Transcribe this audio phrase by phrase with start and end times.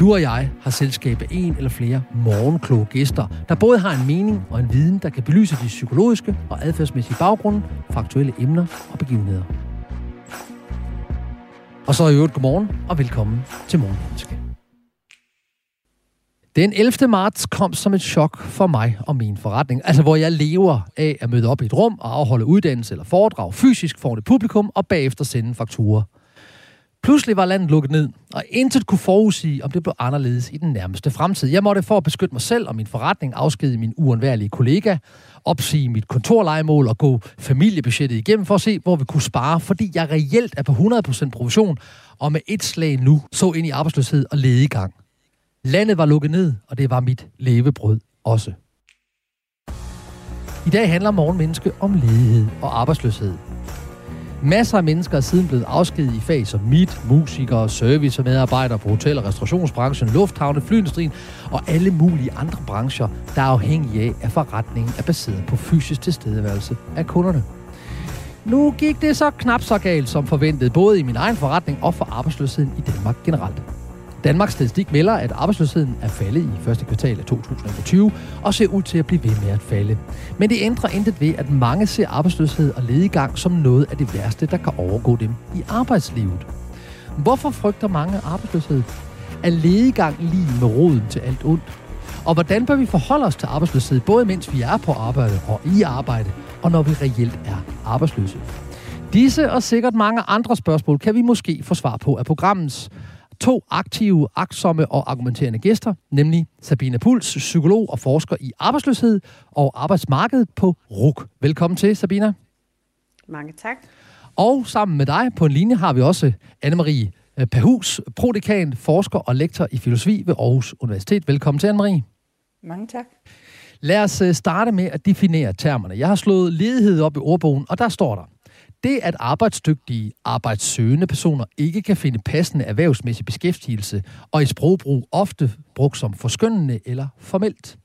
[0.00, 4.06] Du og jeg har selskab af en eller flere morgenkloge gæster, der både har en
[4.06, 8.66] mening og en viden, der kan belyse de psykologiske og adfærdsmæssige baggrunde for aktuelle emner
[8.92, 9.42] og begivenheder.
[11.86, 14.38] Og så i øvrigt godmorgen og velkommen til Morgenmenneske.
[16.56, 17.08] Den 11.
[17.08, 19.80] marts kom som et chok for mig og min forretning.
[19.84, 23.04] Altså, hvor jeg lever af at møde op i et rum og afholde uddannelse eller
[23.04, 26.19] foredrag fysisk foran et publikum og bagefter sende fakturer faktura.
[27.02, 30.72] Pludselig var landet lukket ned, og intet kunne forudsige, om det blev anderledes i den
[30.72, 31.48] nærmeste fremtid.
[31.48, 34.96] Jeg måtte for at beskytte mig selv og min forretning afskedige min uundværlige kollega,
[35.44, 39.90] opsige mit kontorlejemål og gå familiebudgettet igennem for at se, hvor vi kunne spare, fordi
[39.94, 41.76] jeg reelt er på 100% provision
[42.18, 44.94] og med et slag nu så ind i arbejdsløshed og ledegang.
[45.64, 48.52] Landet var lukket ned, og det var mit levebrød også.
[50.66, 53.49] I dag handler morgenmenneske om ledighed og arbejdsløshed.
[54.42, 58.78] Masser af mennesker er siden blevet afskediget i fag som mit, musikere, service og medarbejdere
[58.78, 61.12] på hotel- og restaurationsbranchen, lufthavne, flyindustrien
[61.50, 66.00] og alle mulige andre brancher, der er afhængige af, at forretningen er baseret på fysisk
[66.00, 67.44] tilstedeværelse af kunderne.
[68.44, 71.94] Nu gik det så knap så galt som forventet, både i min egen forretning og
[71.94, 73.62] for arbejdsløsheden i Danmark generelt.
[74.24, 78.82] Danmarks Statistik melder, at arbejdsløsheden er faldet i første kvartal af 2020 og ser ud
[78.82, 79.98] til at blive ved med at falde.
[80.38, 84.14] Men det ændrer intet ved, at mange ser arbejdsløshed og lediggang som noget af det
[84.14, 86.46] værste, der kan overgå dem i arbejdslivet.
[87.18, 88.82] Hvorfor frygter mange arbejdsløshed?
[89.42, 91.80] Er lediggang lige med roden til alt ondt?
[92.24, 95.60] Og hvordan bør vi forholde os til arbejdsløshed, både mens vi er på arbejde og
[95.76, 96.30] i arbejde,
[96.62, 98.38] og når vi reelt er arbejdsløse?
[99.12, 102.90] Disse og sikkert mange andre spørgsmål kan vi måske få svar på af programmets
[103.40, 109.20] to aktive, aktsomme og argumenterende gæster, nemlig Sabine Puls, psykolog og forsker i arbejdsløshed
[109.50, 111.26] og arbejdsmarkedet på RUK.
[111.40, 112.32] Velkommen til, Sabina.
[113.28, 113.76] Mange tak.
[114.36, 116.32] Og sammen med dig på en linje har vi også
[116.66, 121.28] Anne-Marie øh, Pahus, prodekan, forsker og lektor i filosofi ved Aarhus Universitet.
[121.28, 122.00] Velkommen til, Anne-Marie.
[122.62, 123.06] Mange tak.
[123.80, 125.98] Lad os øh, starte med at definere termerne.
[125.98, 128.22] Jeg har slået ledighed op i ordbogen, og der står der,
[128.84, 134.02] det, at arbejdsdygtige, arbejdssøgende personer ikke kan finde passende erhvervsmæssig beskæftigelse,
[134.32, 137.78] og i sprogbrug ofte brugt som forskyndende eller formelt.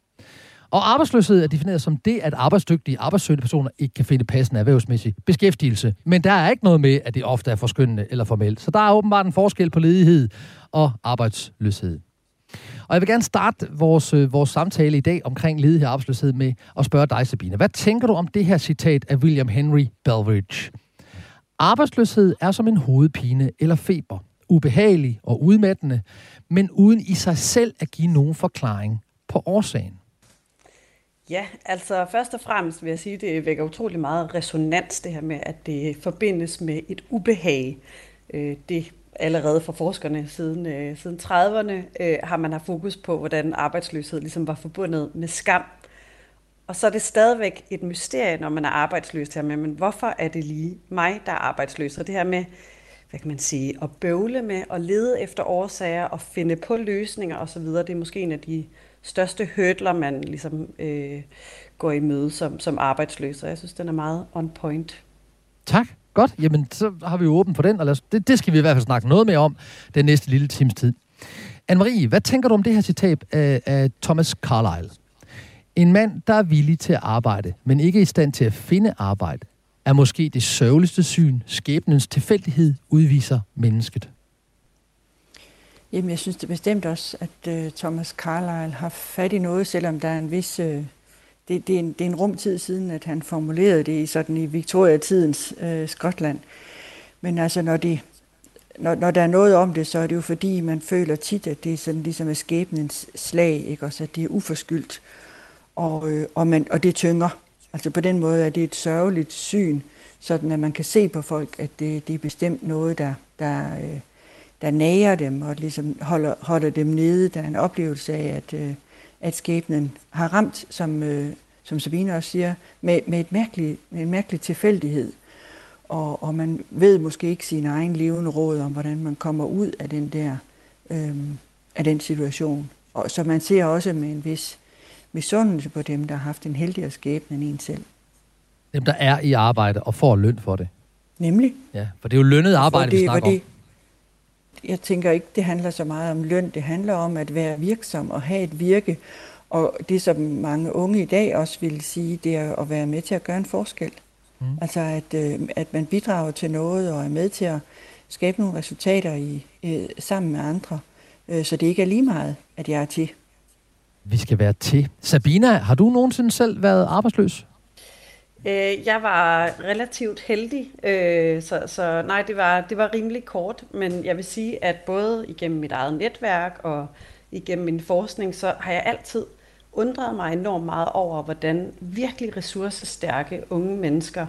[0.72, 5.16] Og arbejdsløshed er defineret som det, at arbejdsdygtige, arbejdssøgende personer ikke kan finde passende erhvervsmæssig
[5.26, 5.94] beskæftigelse.
[6.06, 8.62] Men der er ikke noget med, at det ofte er forskyndende eller formelt.
[8.62, 10.30] Så der er åbenbart en forskel på ledighed
[10.72, 12.00] og arbejdsløshed.
[12.88, 16.34] Og jeg vil gerne starte vores, øh, vores samtale i dag omkring ledighed og arbejdsløshed
[16.34, 17.56] med at spørge dig, Sabine.
[17.56, 20.72] Hvad tænker du om det her citat af William Henry Belridge?
[21.60, 24.20] Arbejdsløshed er som en hovedpine eller feber.
[24.50, 26.02] Ubehagelig og udmattende,
[26.50, 30.00] men uden i sig selv at give nogen forklaring på årsagen.
[31.30, 35.12] Ja, altså først og fremmest vil jeg sige, at det vækker utrolig meget resonans, det
[35.12, 37.78] her med, at det forbindes med et ubehag.
[38.34, 43.18] Øh, det allerede fra forskerne siden, øh, siden 30'erne øh, har man haft fokus på,
[43.18, 45.64] hvordan arbejdsløshed ligesom var forbundet med skam.
[46.68, 50.14] Og så er det stadigvæk et mysterie, når man er arbejdsløs her med, men hvorfor
[50.20, 51.98] er det lige mig, der er arbejdsløs?
[51.98, 52.46] Og det her med,
[53.10, 57.38] hvad kan man sige, at bøvle med, at lede efter årsager og finde på løsninger
[57.38, 58.66] osv., det er måske en af de
[59.02, 61.22] største hurdler, man ligesom øh,
[61.78, 63.44] går i møde som, som arbejdsløs.
[63.44, 65.04] Og jeg synes, den er meget on point.
[65.66, 65.88] Tak.
[66.14, 66.36] Godt.
[66.40, 68.62] Jamen, så har vi jo åben for den, og os, det, det skal vi i
[68.62, 69.56] hvert fald snakke noget mere om
[69.96, 70.94] den næste lille times tid.
[71.72, 74.90] Anne-Marie, hvad tænker du om det her citat af, af Thomas Carlyle?
[75.76, 78.94] En mand, der er villig til at arbejde, men ikke i stand til at finde
[78.98, 79.48] arbejde,
[79.86, 84.10] er måske det sørgeligste syn, skæbnens tilfældighed udviser mennesket.
[85.92, 90.00] Jamen, jeg synes det bestemt også, at uh, Thomas Carlyle har fat i noget, selvom
[90.00, 90.60] der er en vis...
[90.60, 90.66] Uh,
[91.48, 94.38] det, det, er en, det er en rumtid siden, at han formulerede det i sådan
[94.38, 96.40] i Victoria-tidens uh, Skotland.
[97.22, 98.00] Men altså, når de
[98.80, 101.48] når, når der er noget om det, så er det jo fordi, man føler tit,
[101.48, 103.86] at det er sådan ligesom et skæbnens slag, ikke?
[103.86, 105.02] Også at det er uforskyldt,
[105.76, 107.30] og, øh, og, man, og det tynger.
[107.74, 109.82] Altså på den måde er det et sørgeligt syn,
[110.20, 113.78] sådan at man kan se på folk, at det, det er bestemt noget, der, der,
[113.78, 114.00] øh,
[114.62, 117.30] der nager dem og ligesom holder, holder dem nede.
[117.30, 118.74] Der er en oplevelse af, at, øh,
[119.22, 121.34] at skæbnen har ramt, som, øh,
[121.64, 125.14] som Sabine også siger, med, med, et mærkeligt, med en mærkelig tilfældighed.
[125.90, 129.72] Og, og man ved måske ikke sin egen levende råd om, hvordan man kommer ud
[129.80, 130.38] af den der
[130.90, 131.16] øh,
[131.76, 132.72] af den situation.
[132.94, 134.60] Og så man ser også med en vis
[135.16, 137.84] misundelse på dem, der har haft en heldigere skæbne end en selv.
[138.74, 140.68] Dem, der er i arbejde og får løn for det.
[141.20, 141.54] Nemlig.
[141.74, 144.70] Ja, for det er jo lønnet arbejde, det, vi snakker det, om.
[144.70, 146.50] Jeg tænker ikke, det handler så meget om løn.
[146.50, 148.98] Det handler om at være virksom og have et virke.
[149.50, 153.02] Og det, som mange unge i dag også vil sige, det er at være med
[153.02, 153.92] til at gøre en forskel.
[154.40, 154.46] Mm.
[154.62, 157.60] Altså, at, øh, at man bidrager til noget og er med til at
[158.10, 160.80] skabe nogle resultater i, øh, sammen med andre.
[161.28, 163.12] Øh, så det ikke er lige meget, at jeg er til.
[164.06, 164.90] Vi skal være til.
[165.00, 167.46] Sabina, har du nogensinde selv været arbejdsløs?
[168.48, 173.64] Øh, jeg var relativt heldig, øh, så, så nej, det var, det var rimelig kort,
[173.72, 176.88] men jeg vil sige, at både igennem mit eget netværk og
[177.32, 179.26] igennem min forskning, så har jeg altid
[179.74, 184.26] undret mig enormt meget over, hvordan virkelig ressourcestærke unge mennesker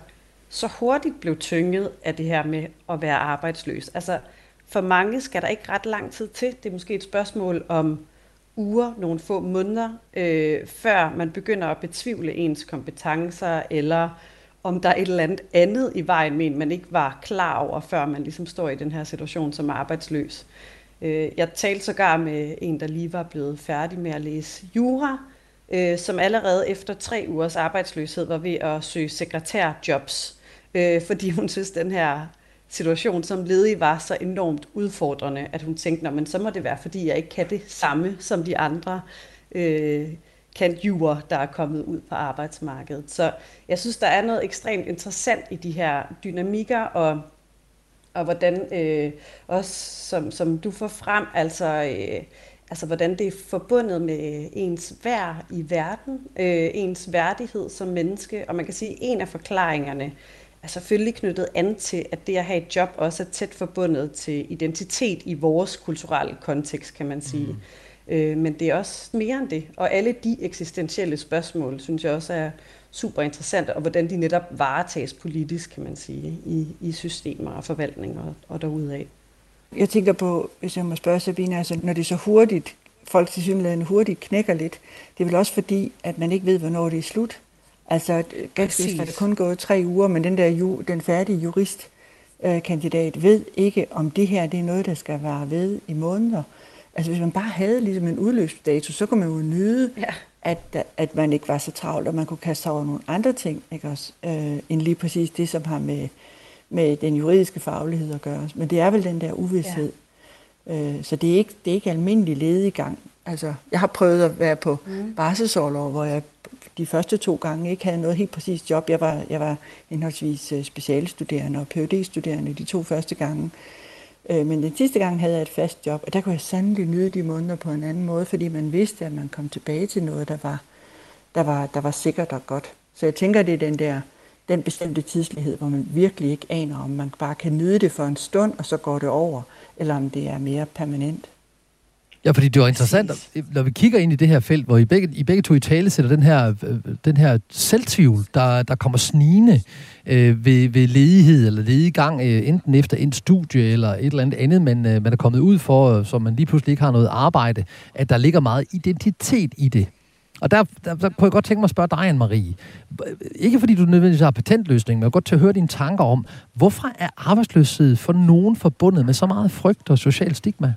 [0.49, 3.88] så hurtigt blev tynget af det her med at være arbejdsløs.
[3.88, 4.19] Altså,
[4.69, 6.56] for mange skal der ikke ret lang tid til.
[6.62, 8.06] Det er måske et spørgsmål om
[8.56, 14.08] uger, nogle få måneder, øh, før man begynder at betvivle ens kompetencer, eller
[14.62, 17.80] om der er et eller andet andet i vejen med man ikke var klar over,
[17.80, 20.46] før man ligesom står i den her situation som arbejdsløs.
[21.02, 25.18] Øh, jeg talte sågar med en, der lige var blevet færdig med at læse jura,
[25.68, 30.36] øh, som allerede efter tre ugers arbejdsløshed var ved at søge sekretærjobs,
[30.74, 32.26] øh, fordi hun synes, den her
[32.68, 36.78] situation som ledig var så enormt udfordrende, at hun tænkte, men så må det være,
[36.82, 39.00] fordi jeg ikke kan det samme som de andre
[39.52, 40.08] øh,
[40.56, 43.10] kantjuer, der er kommet ud på arbejdsmarkedet.
[43.10, 43.32] Så
[43.68, 47.20] jeg synes, der er noget ekstremt interessant i de her dynamikker, og,
[48.14, 49.12] og hvordan øh,
[49.46, 49.72] også,
[50.08, 52.22] som, som du får frem, altså, øh,
[52.70, 58.44] altså hvordan det er forbundet med ens værd i verden, øh, ens værdighed som menneske,
[58.48, 60.12] og man kan sige, at en af forklaringerne
[60.66, 64.12] er selvfølgelig knyttet an til, at det at have et job også er tæt forbundet
[64.12, 67.46] til identitet i vores kulturelle kontekst, kan man sige.
[67.46, 68.14] Mm.
[68.14, 69.64] Øh, men det er også mere end det.
[69.76, 72.50] Og alle de eksistentielle spørgsmål, synes jeg også er
[72.90, 77.64] super interessante, og hvordan de netop varetages politisk, kan man sige, i, i systemer og
[77.64, 79.06] forvaltninger og, og derudaf.
[79.76, 83.30] Jeg tænker på, hvis jeg må spørge Sabine, altså når det er så hurtigt, folk
[83.30, 84.80] til synligheden hurtigt knækker lidt,
[85.18, 87.40] det er vel også fordi, at man ikke ved, hvornår det er slut.
[87.88, 88.24] Altså,
[88.54, 93.16] ganske vist er det kun gået tre uger, men den der ju, den færdige juristkandidat
[93.16, 96.42] øh, ved ikke, om det her det er noget, der skal være ved i måneder.
[96.94, 100.14] Altså, hvis man bare havde ligesom en udløbsdato, så kunne man jo nyde, ja.
[100.42, 103.32] at, at man ikke var så travlt, og man kunne kaste sig over nogle andre
[103.32, 106.08] ting, ikke også, øh, end lige præcis det, som har med,
[106.70, 108.48] med den juridiske faglighed at gøre.
[108.54, 109.92] Men det er vel den der uvidshed.
[110.66, 110.74] Ja.
[110.74, 112.98] Øh, så det er, ikke, det er ikke almindelig ledigang.
[113.26, 115.14] Altså, jeg har prøvet at være på mm.
[115.14, 116.23] barselsårlov, hvor jeg
[116.78, 118.90] de første to gange ikke havde noget helt præcist job.
[118.90, 119.56] Jeg var, jeg var
[119.88, 123.50] henholdsvis øh, specialstuderende og phd studerende de to første gange.
[124.31, 126.87] Øh, men den sidste gang havde jeg et fast job, og der kunne jeg sandelig
[126.87, 130.02] nyde de måneder på en anden måde, fordi man vidste, at man kom tilbage til
[130.02, 130.58] noget, der var,
[131.34, 132.73] der var, der var sikkert og godt.
[132.95, 134.00] Så jeg tænker, det er den der
[134.49, 138.04] den bestemte tidslighed, hvor man virkelig ikke aner, om man bare kan nyde det for
[138.04, 139.42] en stund, og så går det over,
[139.76, 141.28] eller om det er mere permanent.
[142.26, 143.11] Ja, fordi det var interessant,
[143.52, 145.61] når vi kigger ind i det her felt, hvor I begge, I begge to i
[145.61, 149.61] tale sætter den her, øh, den her selvtvivl, der, der kommer snigende
[150.06, 154.37] øh, ved, ved ledighed eller ledigang, øh, enten efter en studie eller et eller andet
[154.37, 157.09] andet, man, øh, man er kommet ud for, så man lige pludselig ikke har noget
[157.11, 157.64] arbejde,
[157.95, 159.87] at der ligger meget identitet i det.
[160.40, 162.54] Og der, der, der kunne jeg godt tænke mig at spørge dig, Anne-Marie.
[163.35, 166.26] Ikke fordi du nødvendigvis har patentløsning, men jeg godt til at høre dine tanker om,
[166.54, 170.75] hvorfor er arbejdsløshed for nogen forbundet med så meget frygt og social stigma?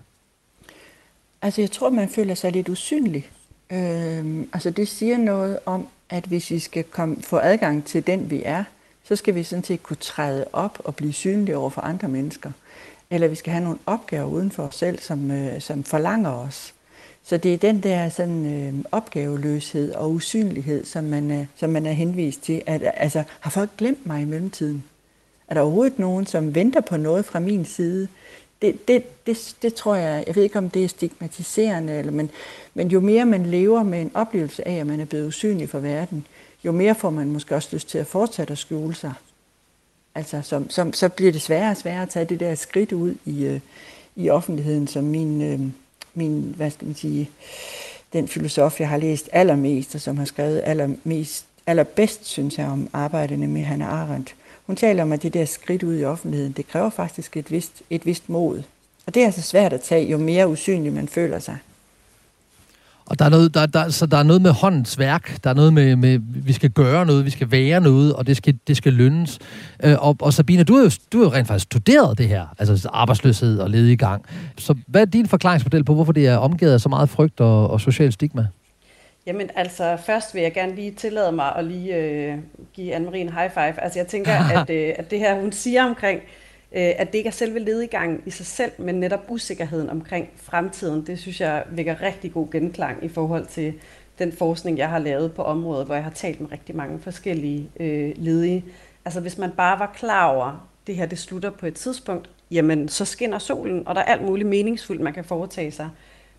[1.42, 3.30] Altså, jeg tror, man føler sig lidt usynlig.
[3.72, 8.30] Øhm, altså, det siger noget om, at hvis vi skal komme, få adgang til den,
[8.30, 8.64] vi er,
[9.04, 12.52] så skal vi sådan set kunne træde op og blive synlige over for andre mennesker.
[13.10, 16.74] Eller vi skal have nogle opgaver uden for os selv, som, øh, som forlanger os.
[17.24, 21.86] Så det er den der sådan, øh, opgaveløshed og usynlighed, som man, øh, som man
[21.86, 22.62] er henvist til.
[22.66, 24.84] At, altså, har folk glemt mig i mellemtiden?
[25.48, 28.08] Er der overhovedet nogen, som venter på noget fra min side?
[28.62, 32.32] Det, det, det, det tror jeg, jeg ved ikke om det er stigmatiserende, eller, men,
[32.74, 35.80] men jo mere man lever med en oplevelse af, at man er blevet usynlig for
[35.80, 36.28] verden,
[36.66, 39.14] jo mere får man måske også lyst til at fortsætte at skjule sig.
[40.16, 43.16] Altså, som, som, så bliver det sværere og sværere at tage det der skridt ud
[43.26, 43.60] i, øh,
[44.16, 45.60] i offentligheden, som min, øh,
[46.14, 47.30] min, hvad skal man sige,
[48.14, 52.90] den filosof, jeg har læst allermest, og som har skrevet allermest, allerbedst, synes jeg, om
[52.94, 54.36] arbejderne med Hannah Arendt.
[54.70, 57.72] Hun taler om, at det der skridt ud i offentligheden, det kræver faktisk et vist,
[57.90, 58.62] et vist mod.
[59.06, 61.58] Og det er altså svært at tage, jo mere usynlig man føler sig.
[63.06, 65.54] Og der er noget, der, der, så der er noget med håndens værk, der er
[65.54, 68.78] noget med, med, vi skal gøre noget, vi skal være noget, og det skal, det
[68.78, 69.40] skal lønnes.
[69.84, 72.46] Øh, og, og Sabine, du har, jo, du har jo rent faktisk studeret det her,
[72.60, 74.26] altså arbejdsløshed og gang.
[74.58, 77.70] Så hvad er din forklaringsmodel på, hvorfor det er omgivet af så meget frygt og,
[77.70, 78.48] og social stigma?
[79.26, 82.38] Jamen altså, først vil jeg gerne lige tillade mig at lige øh,
[82.74, 83.82] give Anne-Marie en high five.
[83.84, 86.22] Altså jeg tænker, at, øh, at det her, hun siger omkring,
[86.72, 91.08] øh, at det ikke er selve ledigangen i sig selv, men netop usikkerheden omkring fremtiden,
[91.08, 93.74] det synes jeg vækker rigtig god genklang i forhold til
[94.20, 97.70] den forskning, jeg har lavet på området, hvor jeg har talt med rigtig mange forskellige
[97.80, 98.66] øh, ledige.
[99.06, 102.90] Altså hvis man bare var klar over, det her det slutter på et tidspunkt, jamen
[102.90, 105.90] så skinner solen, og der er alt muligt meningsfuldt, man kan foretage sig.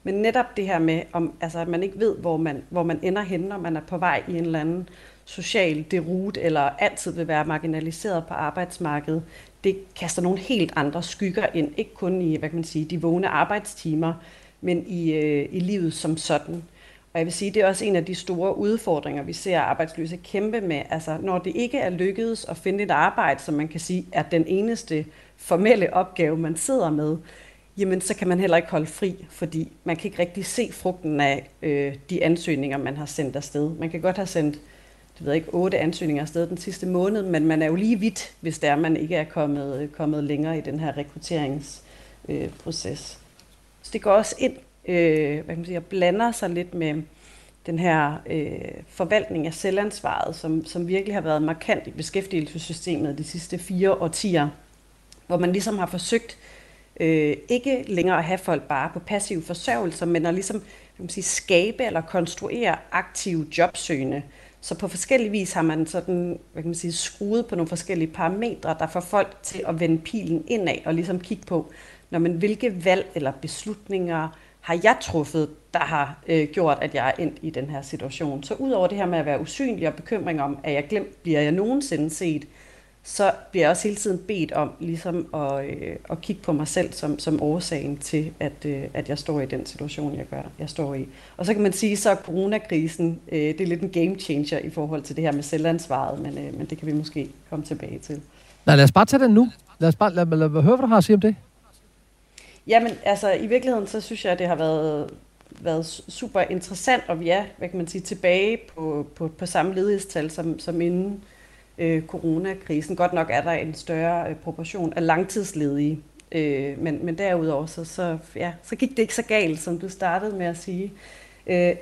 [0.03, 2.99] Men netop det her med, om, altså, at man ikke ved, hvor man, hvor man
[3.03, 4.89] ender hen, når man er på vej i en eller anden
[5.25, 9.23] social derute, eller altid vil være marginaliseret på arbejdsmarkedet,
[9.65, 13.03] det kaster nogle helt andre skygger ind, ikke kun i hvad kan man sige, de
[13.03, 14.15] vågne arbejdstimer,
[14.61, 16.63] men i, øh, i livet som sådan.
[17.13, 20.17] Og jeg vil sige, det er også en af de store udfordringer, vi ser arbejdsløse
[20.17, 20.83] kæmpe med.
[20.91, 24.23] Altså, når det ikke er lykkedes at finde et arbejde, som man kan sige er
[24.23, 27.17] den eneste formelle opgave, man sidder med,
[27.81, 31.21] jamen så kan man heller ikke holde fri, fordi man kan ikke rigtig se frugten
[31.21, 33.71] af øh, de ansøgninger, man har sendt afsted.
[33.71, 34.55] Man kan godt have sendt
[35.19, 37.99] det ved jeg ikke, otte ansøgninger afsted den sidste måned, men man er jo lige
[37.99, 42.89] vidt, hvis der man ikke er kommet, kommet længere i den her rekrutteringsproces.
[42.89, 43.19] Øh,
[43.83, 44.57] så det går også ind
[44.89, 47.03] øh, hvad kan man sige, og blander sig lidt med
[47.67, 53.25] den her øh, forvaltning af selvansvaret, som, som virkelig har været markant i beskæftigelsessystemet de
[53.25, 54.49] sidste fire årtier,
[55.27, 56.60] hvor man ligesom har forsøgt øh,
[57.01, 61.09] Øh, ikke længere at have folk bare på passiv forsørgelse, men at ligesom kan man
[61.09, 64.23] sige, skabe eller konstruere aktive jobsøgende.
[64.61, 68.13] Så på forskellige vis har man sådan, hvad kan man sige, skruet på nogle forskellige
[68.13, 71.71] parametre, der får folk til at vende pilen indad og ligesom kigge på,
[72.11, 74.29] når man, hvilke valg eller beslutninger
[74.61, 78.43] har jeg truffet, der har øh, gjort, at jeg er endt i den her situation.
[78.43, 81.41] Så udover det her med at være usynlig og bekymring om, at jeg glemt, bliver
[81.41, 82.49] jeg nogensinde set,
[83.03, 86.69] så bliver jeg også hele tiden bedt om ligesom at, øh, at kigge på mig
[86.69, 90.43] selv som, som årsagen til, at, øh, at jeg står i den situation, jeg gør,
[90.59, 91.09] jeg står i.
[91.37, 94.59] Og så kan man sige, så er coronakrisen, øh, det er lidt en game changer
[94.59, 97.65] i forhold til det her med selvansvaret, men, øh, men det kan vi måske komme
[97.65, 98.21] tilbage til.
[98.67, 99.49] Nej, lad os bare tage den nu.
[99.79, 101.37] Lad os bare lad, lad, lad, høre, hvad du har at sige om det.
[102.67, 105.11] Jamen, altså i virkeligheden, så synes jeg, at det har været,
[105.61, 109.75] været super interessant, og vi er, hvad kan man sige, tilbage på, på, på samme
[109.75, 111.25] ledighedstal som, som inden
[111.81, 112.97] øh, coronakrisen.
[112.97, 116.01] Godt nok er der en større øh, proportion af langtidsledige,
[116.33, 119.89] øh, men, men derudover så, så, ja, så gik det ikke så galt, som du
[119.89, 120.93] startede med at sige.
[121.47, 121.77] Øh,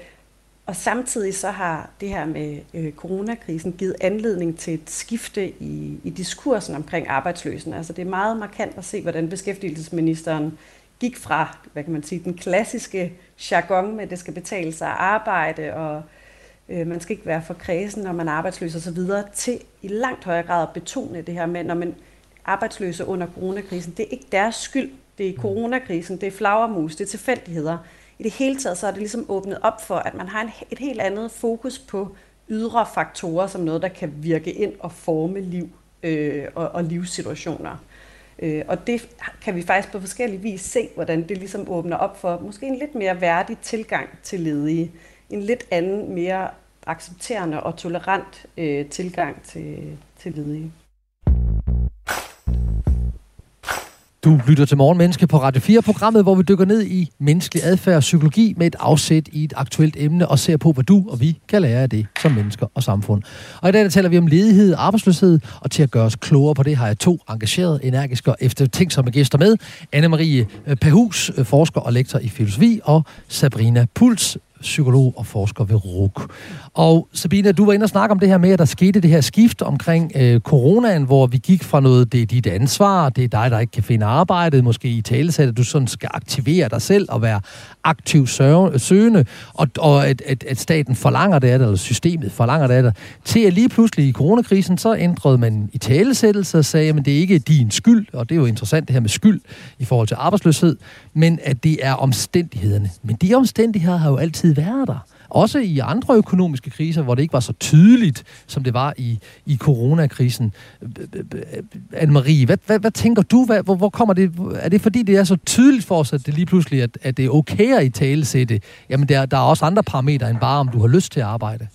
[0.66, 6.00] og samtidig så har det her med øh, coronakrisen givet anledning til et skifte i,
[6.04, 7.74] i diskursen omkring arbejdsløsen.
[7.74, 10.58] Altså det er meget markant at se, hvordan beskæftigelsesministeren
[11.00, 13.12] gik fra, hvad kan man sige, den klassiske
[13.50, 16.02] jargon med, at det skal betale sig at arbejde, og
[16.68, 19.60] øh, man skal ikke være for kredsen, når man er arbejdsløs og så videre, til
[19.82, 21.94] i langt højere grad at betone det her med, når man
[22.44, 27.04] arbejdsløse under coronakrisen, det er ikke deres skyld, det er coronakrisen, det er flagermus, det
[27.04, 27.78] er tilfældigheder.
[28.18, 30.50] I det hele taget så er det ligesom åbnet op for, at man har en,
[30.70, 32.16] et helt andet fokus på
[32.48, 35.68] ydre faktorer som noget, der kan virke ind og forme liv
[36.02, 37.84] øh, og, og livssituationer.
[38.38, 39.08] Øh, og det
[39.42, 42.78] kan vi faktisk på forskellige vis se, hvordan det ligesom åbner op for måske en
[42.78, 44.92] lidt mere værdig tilgang til ledige
[45.30, 46.48] en lidt anden, mere
[46.86, 50.72] accepterende og tolerant øh, tilgang til, til ledige.
[54.24, 58.00] Du lytter til Morgenmenneske på Radio 4-programmet, hvor vi dykker ned i menneskelig adfærd og
[58.00, 61.38] psykologi med et afsæt i et aktuelt emne og ser på, hvad du og vi
[61.48, 63.22] kan lære af det som mennesker og samfund.
[63.62, 66.16] Og i dag der taler vi om ledighed og arbejdsløshed, og til at gøre os
[66.16, 69.56] klogere på det har jeg to engagerede, energiske og eftertænksomme gæster med.
[69.96, 76.32] Anne-Marie Pahus, forsker og lektor i filosofi, og Sabrina Puls, psykolog og forsker ved RUK.
[76.74, 79.10] Og Sabine, du var inde og snakke om det her med, at der skete det
[79.10, 83.24] her skift omkring øh, coronaen, hvor vi gik fra noget, det er dit ansvar, det
[83.24, 86.68] er dig, der ikke kan finde arbejdet, måske i talesæt, at du sådan skal aktivere
[86.68, 87.40] dig selv og være
[87.84, 89.24] aktiv søgende,
[89.54, 92.82] og, og at, at, at staten forlanger det af dig, eller systemet forlanger det af
[92.82, 92.92] dig,
[93.24, 97.14] til at lige pludselig i coronakrisen, så ændrede man i talesættelse og sagde, at det
[97.14, 99.40] er ikke din skyld, og det er jo interessant det her med skyld
[99.78, 100.76] i forhold til arbejdsløshed,
[101.14, 102.90] men at det er omstændighederne.
[103.02, 104.98] Men de omstændigheder har jo altid været der.
[105.28, 109.18] også i andre økonomiske kriser, hvor det ikke var så tydeligt, som det var i,
[109.46, 110.54] i coronakrisen.
[111.92, 113.44] Anne-Marie, hvad, hvad, hvad tænker du?
[113.44, 114.32] Hvad, hvor, hvor kommer det?
[114.54, 117.16] Er det fordi, det er så tydeligt for os, at det lige pludselig at, at
[117.16, 118.60] det er okay at i tale sætte?
[118.88, 121.26] Jamen, der, der er også andre parametre end bare, om du har lyst til at
[121.26, 121.68] arbejde.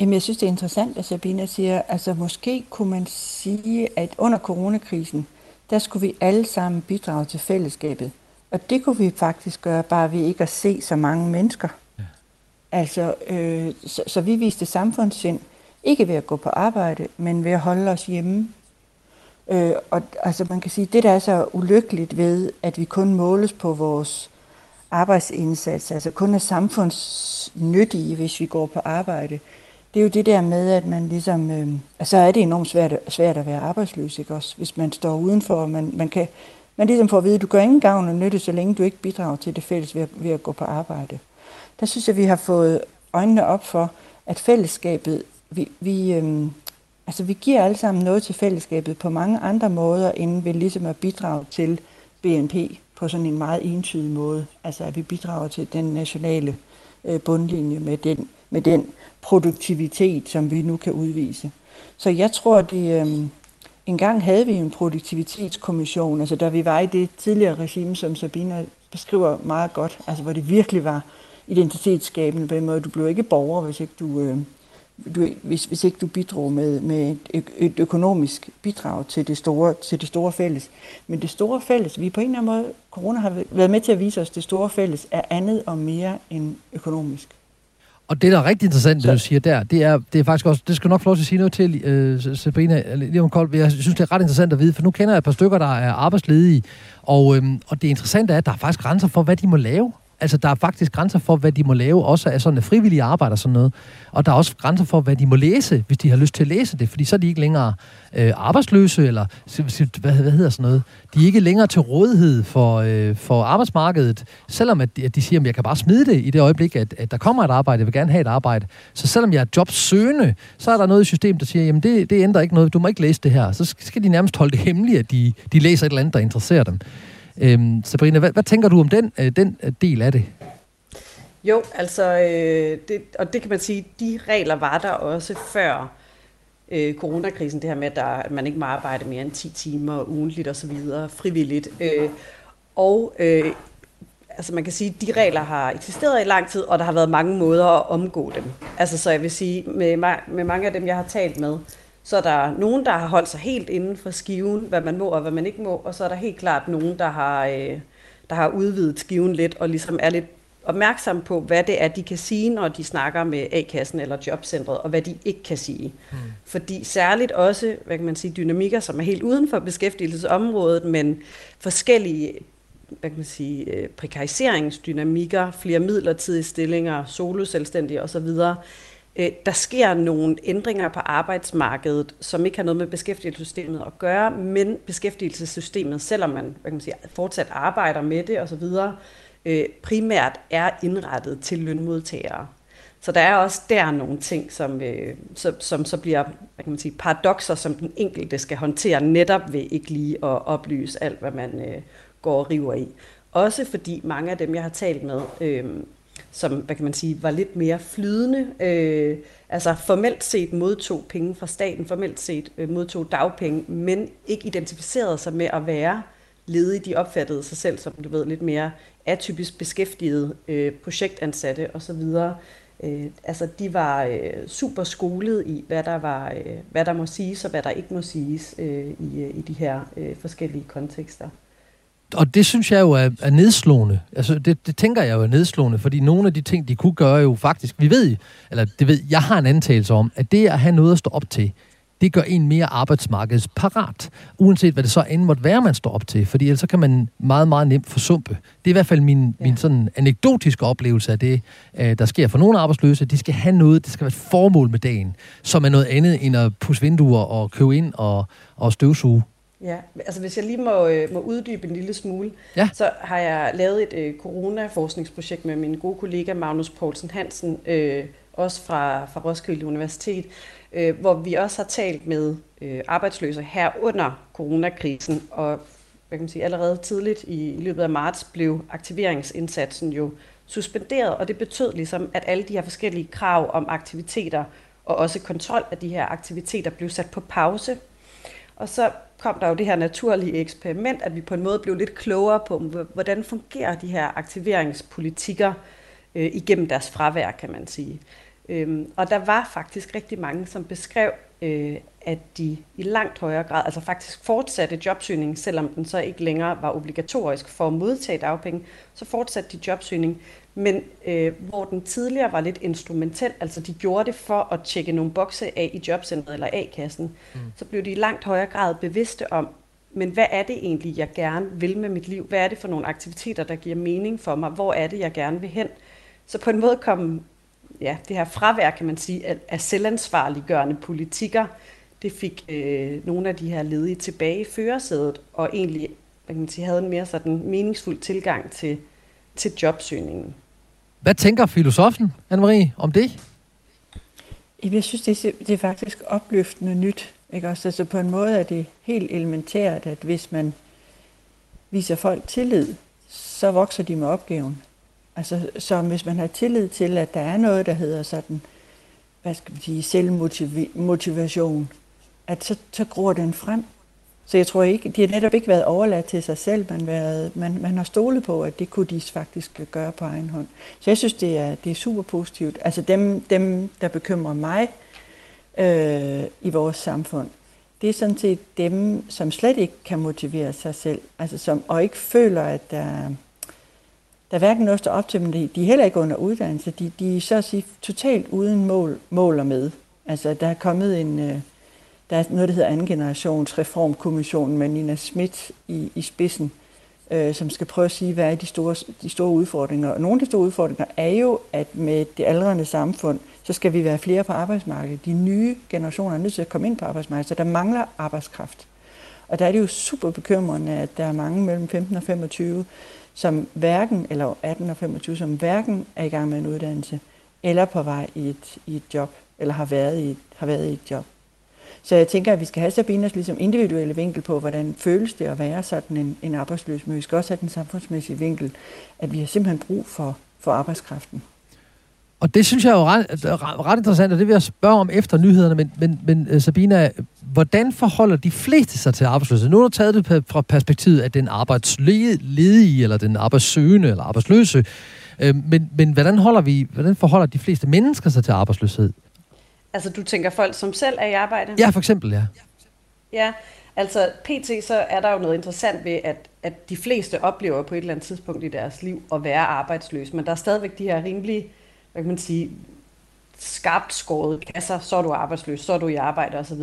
[0.00, 4.14] Jamen, jeg synes, det er interessant, at Sabina siger, altså måske kunne man sige, at
[4.18, 5.26] under coronakrisen,
[5.70, 8.10] der skulle vi alle sammen bidrage til fællesskabet.
[8.52, 11.68] Og det kunne vi faktisk gøre, bare ved ikke at se så mange mennesker.
[11.98, 12.04] Ja.
[12.72, 15.40] Altså, øh, så, så vi viste samfundssind,
[15.84, 18.48] ikke ved at gå på arbejde, men ved at holde os hjemme.
[19.48, 23.14] Øh, og altså man kan sige, det der er så ulykkeligt ved, at vi kun
[23.14, 24.30] måles på vores
[24.90, 29.38] arbejdsindsats, altså kun er samfundsnyttige, hvis vi går på arbejde,
[29.94, 31.68] det er jo det der med, at man ligesom, øh,
[31.98, 34.56] altså er det enormt svært, svært at være arbejdsløs, ikke også?
[34.56, 36.28] Hvis man står udenfor, og man, man kan,
[36.82, 38.82] man ligesom får at vide, at du gør ingen gavn og nytte, så længe du
[38.82, 41.18] ikke bidrager til det fælles ved, ved at gå på arbejde.
[41.80, 42.80] Der synes jeg, vi har fået
[43.12, 43.90] øjnene op for,
[44.26, 46.50] at fællesskabet, vi, vi, øhm,
[47.06, 50.86] altså vi giver alle sammen noget til fællesskabet på mange andre måder, end ved ligesom
[50.86, 51.80] at bidrage til
[52.22, 52.54] BNP
[52.96, 54.46] på sådan en meget entydig måde.
[54.64, 56.56] Altså at vi bidrager til den nationale
[57.04, 58.86] øh, bundlinje med den, med den
[59.20, 61.50] produktivitet, som vi nu kan udvise.
[61.96, 63.00] Så jeg tror, det...
[63.00, 63.26] Øh,
[63.86, 68.16] en gang havde vi en produktivitetskommission, altså da vi var i det tidligere regime, som
[68.16, 71.02] Sabina beskriver meget godt, altså hvor det virkelig var
[71.46, 72.80] identitetsskabende på en måde.
[72.80, 74.36] Du blev ikke borger, hvis ikke du, øh,
[75.14, 79.74] du, hvis, hvis ikke du bidrog med, med et, et økonomisk bidrag til det, store,
[79.74, 80.70] til det store fælles.
[81.06, 83.92] Men det store fælles, vi på en eller anden måde, corona har været med til
[83.92, 87.28] at vise os, det store fælles er andet og mere end økonomisk.
[88.08, 90.46] Og det, der er rigtig interessant, det du siger der, det er, det er faktisk
[90.46, 93.54] også, det skal nok få lov til at sige noget til, uh, Sabrina Leon Kold.
[93.54, 95.58] Jeg synes, det er ret interessant at vide, for nu kender jeg et par stykker,
[95.58, 96.62] der er arbejdsledige,
[97.02, 99.56] og, øhm, og det interessante er, at der er faktisk grænser for, hvad de må
[99.56, 99.92] lave.
[100.22, 103.32] Altså, der er faktisk grænser for, hvad de må lave, også af sådan frivillige arbejde
[103.32, 103.74] og sådan noget.
[104.12, 106.42] Og der er også grænser for, hvad de må læse, hvis de har lyst til
[106.42, 107.74] at læse det, fordi så er de ikke længere
[108.16, 109.26] øh, arbejdsløse, eller
[110.00, 110.82] hvad, hvad hedder sådan noget.
[111.14, 115.40] De er ikke længere til rådighed for, øh, for arbejdsmarkedet, selvom at, at de siger,
[115.40, 117.80] at jeg kan bare smide det i det øjeblik, at, at der kommer et arbejde,
[117.80, 118.66] jeg vil gerne have et arbejde.
[118.94, 122.10] Så selvom jeg er jobsøgende, så er der noget i systemet, der siger, jamen det,
[122.10, 123.52] det ændrer ikke noget, du må ikke læse det her.
[123.52, 126.20] Så skal de nærmest holde det hemmeligt, at de, de læser et eller andet, der
[126.20, 126.78] interesserer dem.
[127.40, 130.24] Øhm, Sabrina, hvad, hvad tænker du om den, øh, den øh, del af det?
[131.44, 135.92] Jo, altså, øh, det, og det kan man sige, de regler var der også før
[136.72, 139.48] øh, coronakrisen, det her med, at, der, at man ikke må arbejde mere end 10
[139.48, 141.68] timer ugentligt og så videre, frivilligt.
[141.80, 142.08] Øh,
[142.76, 143.52] og øh,
[144.30, 146.92] altså man kan sige, at de regler har eksisteret i lang tid, og der har
[146.92, 148.44] været mange måder at omgå dem.
[148.78, 149.96] Altså så jeg vil sige, med,
[150.28, 151.58] med mange af dem, jeg har talt med,
[152.02, 155.08] så er der nogen, der har holdt sig helt inden for skiven, hvad man må
[155.08, 157.78] og hvad man ikke må, og så er der helt klart nogen, der har, øh,
[158.30, 160.24] der har udvidet skiven lidt, og ligesom er lidt
[160.64, 164.78] opmærksom på, hvad det er, de kan sige, når de snakker med A-kassen eller jobcentret,
[164.78, 165.94] og hvad de ikke kan sige.
[166.10, 166.18] Hmm.
[166.44, 171.18] Fordi særligt også, hvad kan man sige, dynamikker, som er helt uden for beskæftigelsesområdet, men
[171.58, 172.38] forskellige
[173.00, 178.28] hvad kan man sige, øh, prekariseringsdynamikker, flere midlertidige stillinger, soloselvstændige osv.,
[179.16, 184.30] øh, der sker nogle ændringer på arbejdsmarkedet, som ikke har noget med beskæftigelsessystemet at gøre,
[184.30, 188.62] men beskæftigelsessystemet, selvom man, hvad kan man sige, fortsat arbejder med det osv.,
[189.44, 192.46] øh, primært er indrettet til lønmodtagere.
[193.00, 196.70] Så der er også der nogle ting, som, øh, som, som så bliver hvad kan
[196.70, 201.20] man sige, paradoxer, som den enkelte skal håndtere netop ved ikke lige at oplyse alt,
[201.20, 201.82] hvad man øh,
[202.22, 202.88] går og river i.
[203.32, 205.64] Også fordi mange af dem, jeg har talt med, øh,
[206.32, 209.18] som hvad kan man sige, var lidt mere flydende, øh,
[209.48, 215.18] altså formelt set modtog penge fra staten, formelt set øh, modtog dagpenge, men ikke identificerede
[215.18, 216.02] sig med at være
[216.46, 216.80] ledige.
[216.80, 218.70] De opfattede sig selv som, du ved, lidt mere
[219.06, 222.02] atypisk beskæftigede, øh, projektansatte osv.
[222.84, 227.06] Øh, altså, de var øh, super skolet i, hvad der, var, øh, hvad der må
[227.06, 230.64] siges og hvad der ikke må siges øh, i, øh, i de her øh, forskellige
[230.68, 231.28] kontekster
[232.14, 234.00] og det synes jeg jo er, er nedslående.
[234.16, 236.94] Altså, det, det tænker jeg jo er nedslående, fordi nogle af de ting, de kunne
[236.94, 238.16] gøre jo faktisk, vi ved,
[238.50, 241.10] eller det ved, jeg har en antagelse om, at det at have noget at stå
[241.10, 241.52] op til,
[242.02, 246.06] det gør en mere arbejdsmarkedsparat, uanset hvad det så end måtte være, man står op
[246.06, 248.30] til, fordi ellers så kan man meget, meget nemt forsumpe.
[248.34, 249.44] Det er i hvert fald min, ja.
[249.44, 251.40] min sådan anekdotiske oplevelse af det,
[251.78, 253.04] øh, der sker for nogle arbejdsløse.
[253.04, 256.26] De skal have noget, det skal være et formål med dagen, som er noget andet
[256.26, 259.22] end at pusse vinduer og købe ind og, og støvsuge.
[259.62, 262.68] Ja, altså hvis jeg lige må, øh, må uddybe en lille smule, ja.
[262.72, 268.04] så har jeg lavet et øh, coronaforskningsprojekt med min gode kollega Magnus Poulsen Hansen, øh,
[268.32, 270.26] også fra, fra Roskilde Universitet,
[270.72, 275.60] øh, hvor vi også har talt med øh, arbejdsløse her under coronakrisen, og
[276.08, 280.10] hvad kan man sige, allerede tidligt i, i løbet af marts blev aktiveringsindsatsen jo
[280.46, 284.44] suspenderet, og det betød ligesom, at alle de her forskellige krav om aktiviteter
[284.84, 287.78] og også kontrol af de her aktiviteter blev sat på pause.
[288.56, 288.90] Og så
[289.22, 292.40] kom der jo det her naturlige eksperiment, at vi på en måde blev lidt klogere
[292.48, 292.58] på,
[292.94, 295.52] hvordan fungerer de her aktiveringspolitikker
[296.14, 298.00] øh, igennem deres fravær, kan man sige.
[298.48, 301.10] Øhm, og der var faktisk rigtig mange, som beskrev,
[301.42, 306.24] øh, at de i langt højere grad, altså faktisk fortsatte jobsøgning, selvom den så ikke
[306.24, 308.62] længere var obligatorisk for at modtage dagpenge,
[308.94, 310.22] så fortsatte de jobsøgning,
[310.54, 314.92] men øh, hvor den tidligere var lidt instrumentel, altså de gjorde det for at tjekke
[314.92, 317.40] nogle bokse af i jobcentret eller A-kassen, mm.
[317.56, 319.48] så blev de i langt højere grad bevidste om,
[319.94, 322.26] men hvad er det egentlig, jeg gerne vil med mit liv?
[322.26, 324.50] Hvad er det for nogle aktiviteter, der giver mening for mig?
[324.50, 325.68] Hvor er det, jeg gerne vil hen?
[326.26, 327.24] Så på en måde kom
[327.80, 331.46] ja, det her fravær, kan man sige, af, af selvansvarliggørende politikker,
[332.02, 335.90] det fik øh, nogle af de her ledige tilbage i førersædet, og egentlig
[336.26, 338.78] hvad kan man sige, havde en mere sådan meningsfuld tilgang til,
[339.36, 340.34] til jobsøgningen.
[341.02, 343.18] Hvad tænker filosofen, Anne-Marie, om det?
[344.62, 347.14] Jeg synes, det er, det er faktisk opløftende nyt.
[347.32, 347.48] Ikke?
[347.48, 350.54] Også, altså på en måde er det helt elementært, at hvis man
[351.70, 352.74] viser folk tillid,
[353.08, 354.62] så vokser de med opgaven.
[355.16, 358.40] Altså, så hvis man har tillid til, at der er noget, der hedder sådan,
[359.22, 361.70] hvad skal man sige, selvmotivation,
[362.26, 363.64] at så, så gror den frem.
[364.26, 367.36] Så jeg tror ikke, de har netop ikke været overladt til sig selv, man, været,
[367.36, 370.46] man, man har stolet på, at det kunne de faktisk gøre på egen hånd.
[370.80, 372.58] Så jeg synes, det er, det er super positivt.
[372.60, 374.68] Altså dem, dem der bekymrer mig
[375.58, 377.28] øh, i vores samfund,
[377.82, 381.82] det er sådan set dem, som slet ikke kan motivere sig selv, altså som, og
[381.82, 382.86] ikke føler, at der,
[384.30, 386.92] der er hverken noget, står op til dem, de er heller ikke under uddannelse, de,
[386.98, 389.70] de er så at sige totalt uden mål, mål og med.
[390.06, 391.38] Altså der er kommet en, øh,
[392.10, 396.52] der er noget, der hedder anden generations reformkommissionen med Nina Schmidt i, i spidsen,
[397.10, 399.90] øh, som skal prøve at sige, hvad er de store, de store udfordringer.
[399.90, 403.72] Og nogle af de store udfordringer er jo, at med det aldrende samfund, så skal
[403.72, 405.04] vi være flere på arbejdsmarkedet.
[405.04, 408.66] De nye generationer er nødt til at komme ind på arbejdsmarkedet, så der mangler arbejdskraft.
[409.28, 412.64] Og der er det jo super bekymrende, at der er mange mellem 15 og 25,
[413.14, 417.00] som hverken, eller 18 og 25, som hverken er i gang med en uddannelse,
[417.42, 420.72] eller på vej i et, i et job, eller har været i, har været i
[420.72, 421.04] et job.
[421.82, 425.24] Så jeg tænker, at vi skal have Sabinas ligesom individuelle vinkel på, hvordan føles det
[425.24, 428.52] at være sådan en, en arbejdsløs, men vi skal også have den samfundsmæssige vinkel,
[428.98, 431.22] at vi har simpelthen brug for, for arbejdskraften.
[432.20, 433.06] Og det synes jeg er jo ret,
[433.66, 436.90] ret interessant, og det vil jeg spørge om efter nyhederne, men, men, men øh, Sabina,
[437.32, 439.48] hvordan forholder de fleste sig til arbejdsløshed?
[439.48, 444.64] Nu har du taget det fra perspektivet af den arbejdsledige, eller den arbejdssøgende, eller arbejdsløse,
[445.18, 448.92] øh, men, men hvordan, holder vi, hvordan forholder de fleste mennesker sig til arbejdsløshed?
[449.72, 451.54] Altså du tænker folk, som selv er i arbejde?
[451.58, 452.22] Ja, for eksempel, ja.
[453.12, 453.32] Ja,
[453.76, 454.64] altså pt.
[454.64, 457.94] så er der jo noget interessant ved, at, at de fleste oplever på et eller
[457.94, 461.52] andet tidspunkt i deres liv at være arbejdsløs, men der er stadigvæk de her rimelig,
[461.92, 462.50] hvad kan man sige,
[463.38, 466.60] skarpt skåret kasser, så er du arbejdsløs, så er du i arbejde osv.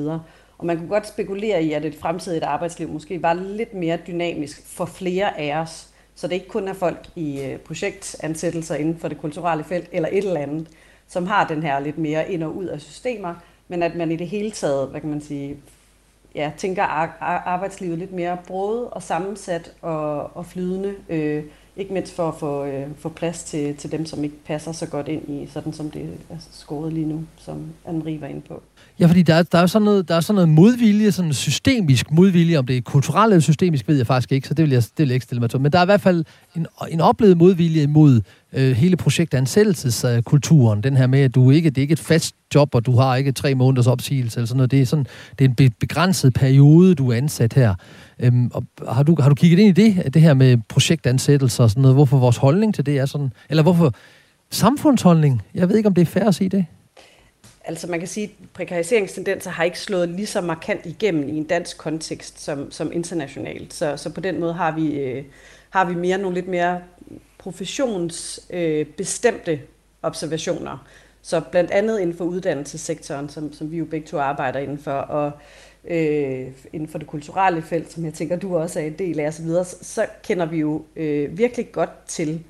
[0.58, 4.62] Og man kunne godt spekulere i, at et fremtidigt arbejdsliv måske var lidt mere dynamisk
[4.65, 9.08] for flere af os, så det ikke kun er folk i øh, projektansættelser inden for
[9.08, 10.67] det kulturelle felt eller et eller andet,
[11.10, 13.36] som har den her lidt mere ind og ud af systemer,
[13.67, 15.58] men at man i det hele taget, hvad kan man sige,
[16.36, 21.43] ja, tænker arbejdslivet lidt mere brået og sammensat og, og flydende, øh,
[21.76, 24.88] ikke mindst for at få, øh, få plads til, til dem, som ikke passer så
[24.88, 28.62] godt ind i, sådan som det er skåret lige nu, som Anne-Marie var inde på.
[28.99, 32.57] Ja, fordi der der er sådan noget, der er sådan noget modvilje, sådan systemisk modvilje,
[32.57, 34.97] om det er kulturelt eller systemisk, ved jeg faktisk ikke, så det vil jeg, det
[34.97, 35.62] vil jeg ikke stille mig til.
[35.62, 38.21] Men der er i hvert fald en, en oplevet modvilje imod
[38.53, 42.75] øh, hele projektansættelseskulturen, den her med, at du ikke, det er ikke et fast job,
[42.75, 44.71] og du har ikke tre måneders opsigelse eller sådan noget.
[44.71, 45.05] Det er, sådan,
[45.39, 47.75] det er en begrænset periode, du er ansat her.
[48.19, 48.63] Øhm, og
[48.95, 51.95] har, du, har du kigget ind i det, det her med projektansættelser og sådan noget?
[51.95, 53.31] Hvorfor vores holdning til det er sådan?
[53.49, 53.93] Eller hvorfor
[54.51, 55.41] samfundsholdning?
[55.53, 56.65] Jeg ved ikke, om det er fair at sige det.
[57.69, 61.43] Altså man kan sige, at prekariseringstendenser har ikke slået lige så markant igennem i en
[61.43, 63.73] dansk kontekst som, som internationalt.
[63.73, 65.23] Så, så på den måde har vi, øh,
[65.69, 66.82] har vi mere nogle lidt mere
[67.38, 69.60] professionsbestemte øh,
[70.01, 70.88] observationer.
[71.21, 74.91] Så blandt andet inden for uddannelsessektoren, som, som vi jo begge to arbejder inden for,
[74.91, 75.32] og
[75.86, 79.27] øh, inden for det kulturelle felt, som jeg tænker, du også er en del af
[79.27, 82.43] osv., så, så kender vi jo øh, virkelig godt til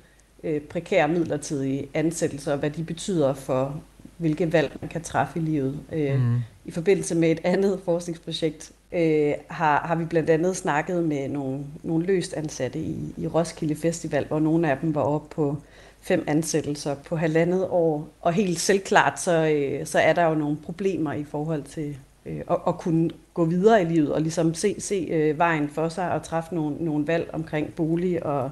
[0.44, 3.82] øh, prekære midlertidige ansættelser, og hvad de betyder for,
[4.20, 5.80] hvilke valg man kan træffe i livet.
[5.92, 6.36] Øh, mm.
[6.64, 11.64] I forbindelse med et andet forskningsprojekt øh, har, har vi blandt andet snakket med nogle,
[11.82, 15.56] nogle løst ansatte i, i Roskilde Festival, hvor nogle af dem var oppe på
[16.00, 18.08] fem ansættelser på halvandet år.
[18.20, 22.40] Og helt selvklart, så, øh, så er der jo nogle problemer i forhold til øh,
[22.50, 26.12] at, at kunne gå videre i livet og ligesom se, se øh, vejen for sig
[26.12, 28.50] og træffe nogle, nogle valg omkring bolig og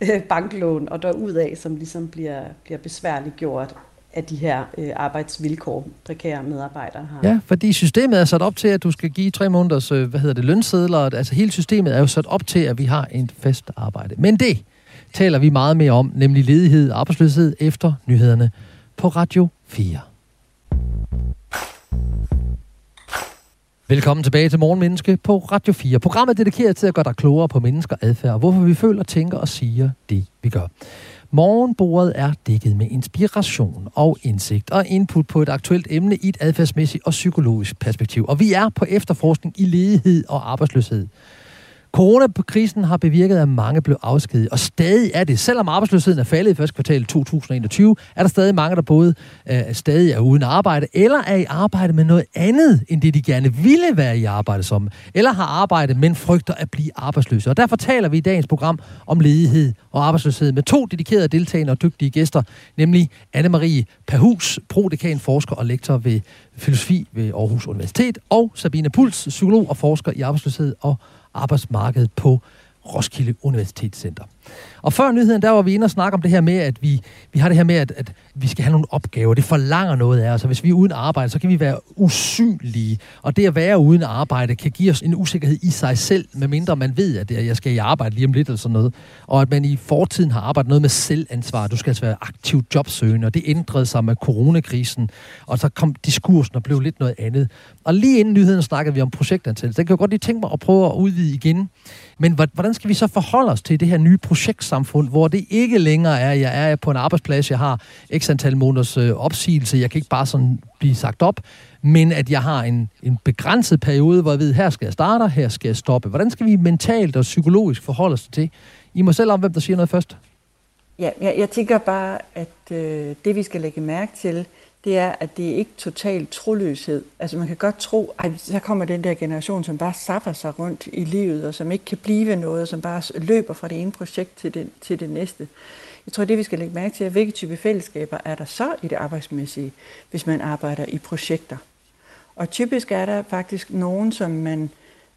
[0.00, 3.74] øh, banklån og derudaf, som ligesom bliver, bliver besværligt gjort
[4.18, 7.28] af de her øh, arbejdsvilkår, prekære medarbejdere har.
[7.28, 10.20] Ja, fordi systemet er sat op til, at du skal give tre måneders, øh, hvad
[10.20, 10.98] hedder det, lønsedler.
[10.98, 14.14] Altså hele systemet er jo sat op til, at vi har en fast arbejde.
[14.18, 14.58] Men det
[15.12, 18.50] taler vi meget mere om, nemlig ledighed og arbejdsløshed efter nyhederne
[18.96, 19.98] på Radio 4.
[23.88, 25.98] Velkommen tilbage til Morgenmenneske på Radio 4.
[25.98, 29.38] Programmet er dedikeret til at gøre dig klogere på mennesker adfærd, hvorfor vi føler, tænker
[29.38, 30.66] og siger det, vi gør.
[31.30, 36.36] Morgenbordet er dækket med inspiration og indsigt og input på et aktuelt emne i et
[36.40, 38.24] adfærdsmæssigt og psykologisk perspektiv.
[38.28, 41.06] Og vi er på efterforskning i ledighed og arbejdsløshed.
[41.92, 45.38] Coronakrisen har bevirket, at mange blev afskediget, og stadig er det.
[45.38, 49.14] Selvom arbejdsløsheden er faldet i første kvartal 2021, er der stadig mange, der både
[49.50, 53.22] øh, stadig er uden arbejde, eller er i arbejde med noget andet, end det de
[53.22, 57.50] gerne ville være i arbejde som, eller har arbejde, men frygter at blive arbejdsløse.
[57.50, 61.70] Og derfor taler vi i dagens program om ledighed og arbejdsløshed med to dedikerede deltagende
[61.70, 62.42] og dygtige gæster,
[62.76, 66.20] nemlig Anne-Marie Perhus, prodekan, forsker og lektor ved
[66.56, 70.96] filosofi ved Aarhus Universitet, og Sabine Puls, psykolog og forsker i arbejdsløshed og
[71.38, 72.40] arbejdsmarkedet på
[72.94, 74.24] Roskilde Universitetscenter.
[74.82, 77.00] Og før nyheden, der var vi inde og snakke om det her med, at vi,
[77.32, 79.34] vi har det her med, at, at vi skal have nogle opgaver.
[79.34, 80.42] Det forlanger noget af os.
[80.42, 82.98] Og hvis vi er uden arbejde, så kan vi være usynlige.
[83.22, 86.76] Og det at være uden arbejde kan give os en usikkerhed i sig selv, medmindre
[86.76, 88.94] man ved, at jeg skal i arbejde lige om lidt eller sådan noget.
[89.26, 91.66] Og at man i fortiden har arbejdet noget med selvansvar.
[91.66, 95.10] Du skal altså være aktiv jobsøgende, og det ændrede sig med coronakrisen.
[95.46, 97.50] Og så kom diskursen og blev lidt noget andet.
[97.84, 99.78] Og lige inden nyheden snakkede vi om projektansættelse.
[99.78, 101.70] Det kan jeg godt lige tænke mig at prøve at udvide igen.
[102.18, 105.78] Men hvordan skal vi så forholde os til det her nye projektsamfund, hvor det ikke
[105.78, 107.80] længere er, at jeg er på en arbejdsplads, jeg har
[108.18, 111.40] x antal måneders øh, opsigelse, jeg kan ikke bare sådan blive sagt op,
[111.82, 115.28] men at jeg har en, en begrænset periode, hvor jeg ved, her skal jeg starte,
[115.28, 116.08] her skal jeg stoppe.
[116.08, 118.50] Hvordan skal vi mentalt og psykologisk forholde os til det?
[118.94, 120.16] I må selv om, hvem der siger noget først.
[120.98, 124.46] Ja, jeg, jeg tænker bare, at øh, det vi skal lægge mærke til,
[124.88, 127.04] det er, at det er ikke total troløshed.
[127.18, 130.58] Altså man kan godt tro, at så kommer den der generation, som bare sapper sig
[130.58, 133.92] rundt i livet, og som ikke kan blive noget, som bare løber fra det ene
[133.92, 135.48] projekt til det, til det næste.
[136.06, 138.74] Jeg tror, det vi skal lægge mærke til, er, hvilke type fællesskaber er der så
[138.82, 139.72] i det arbejdsmæssige,
[140.10, 141.56] hvis man arbejder i projekter.
[142.36, 144.70] Og typisk er der faktisk nogen, som man,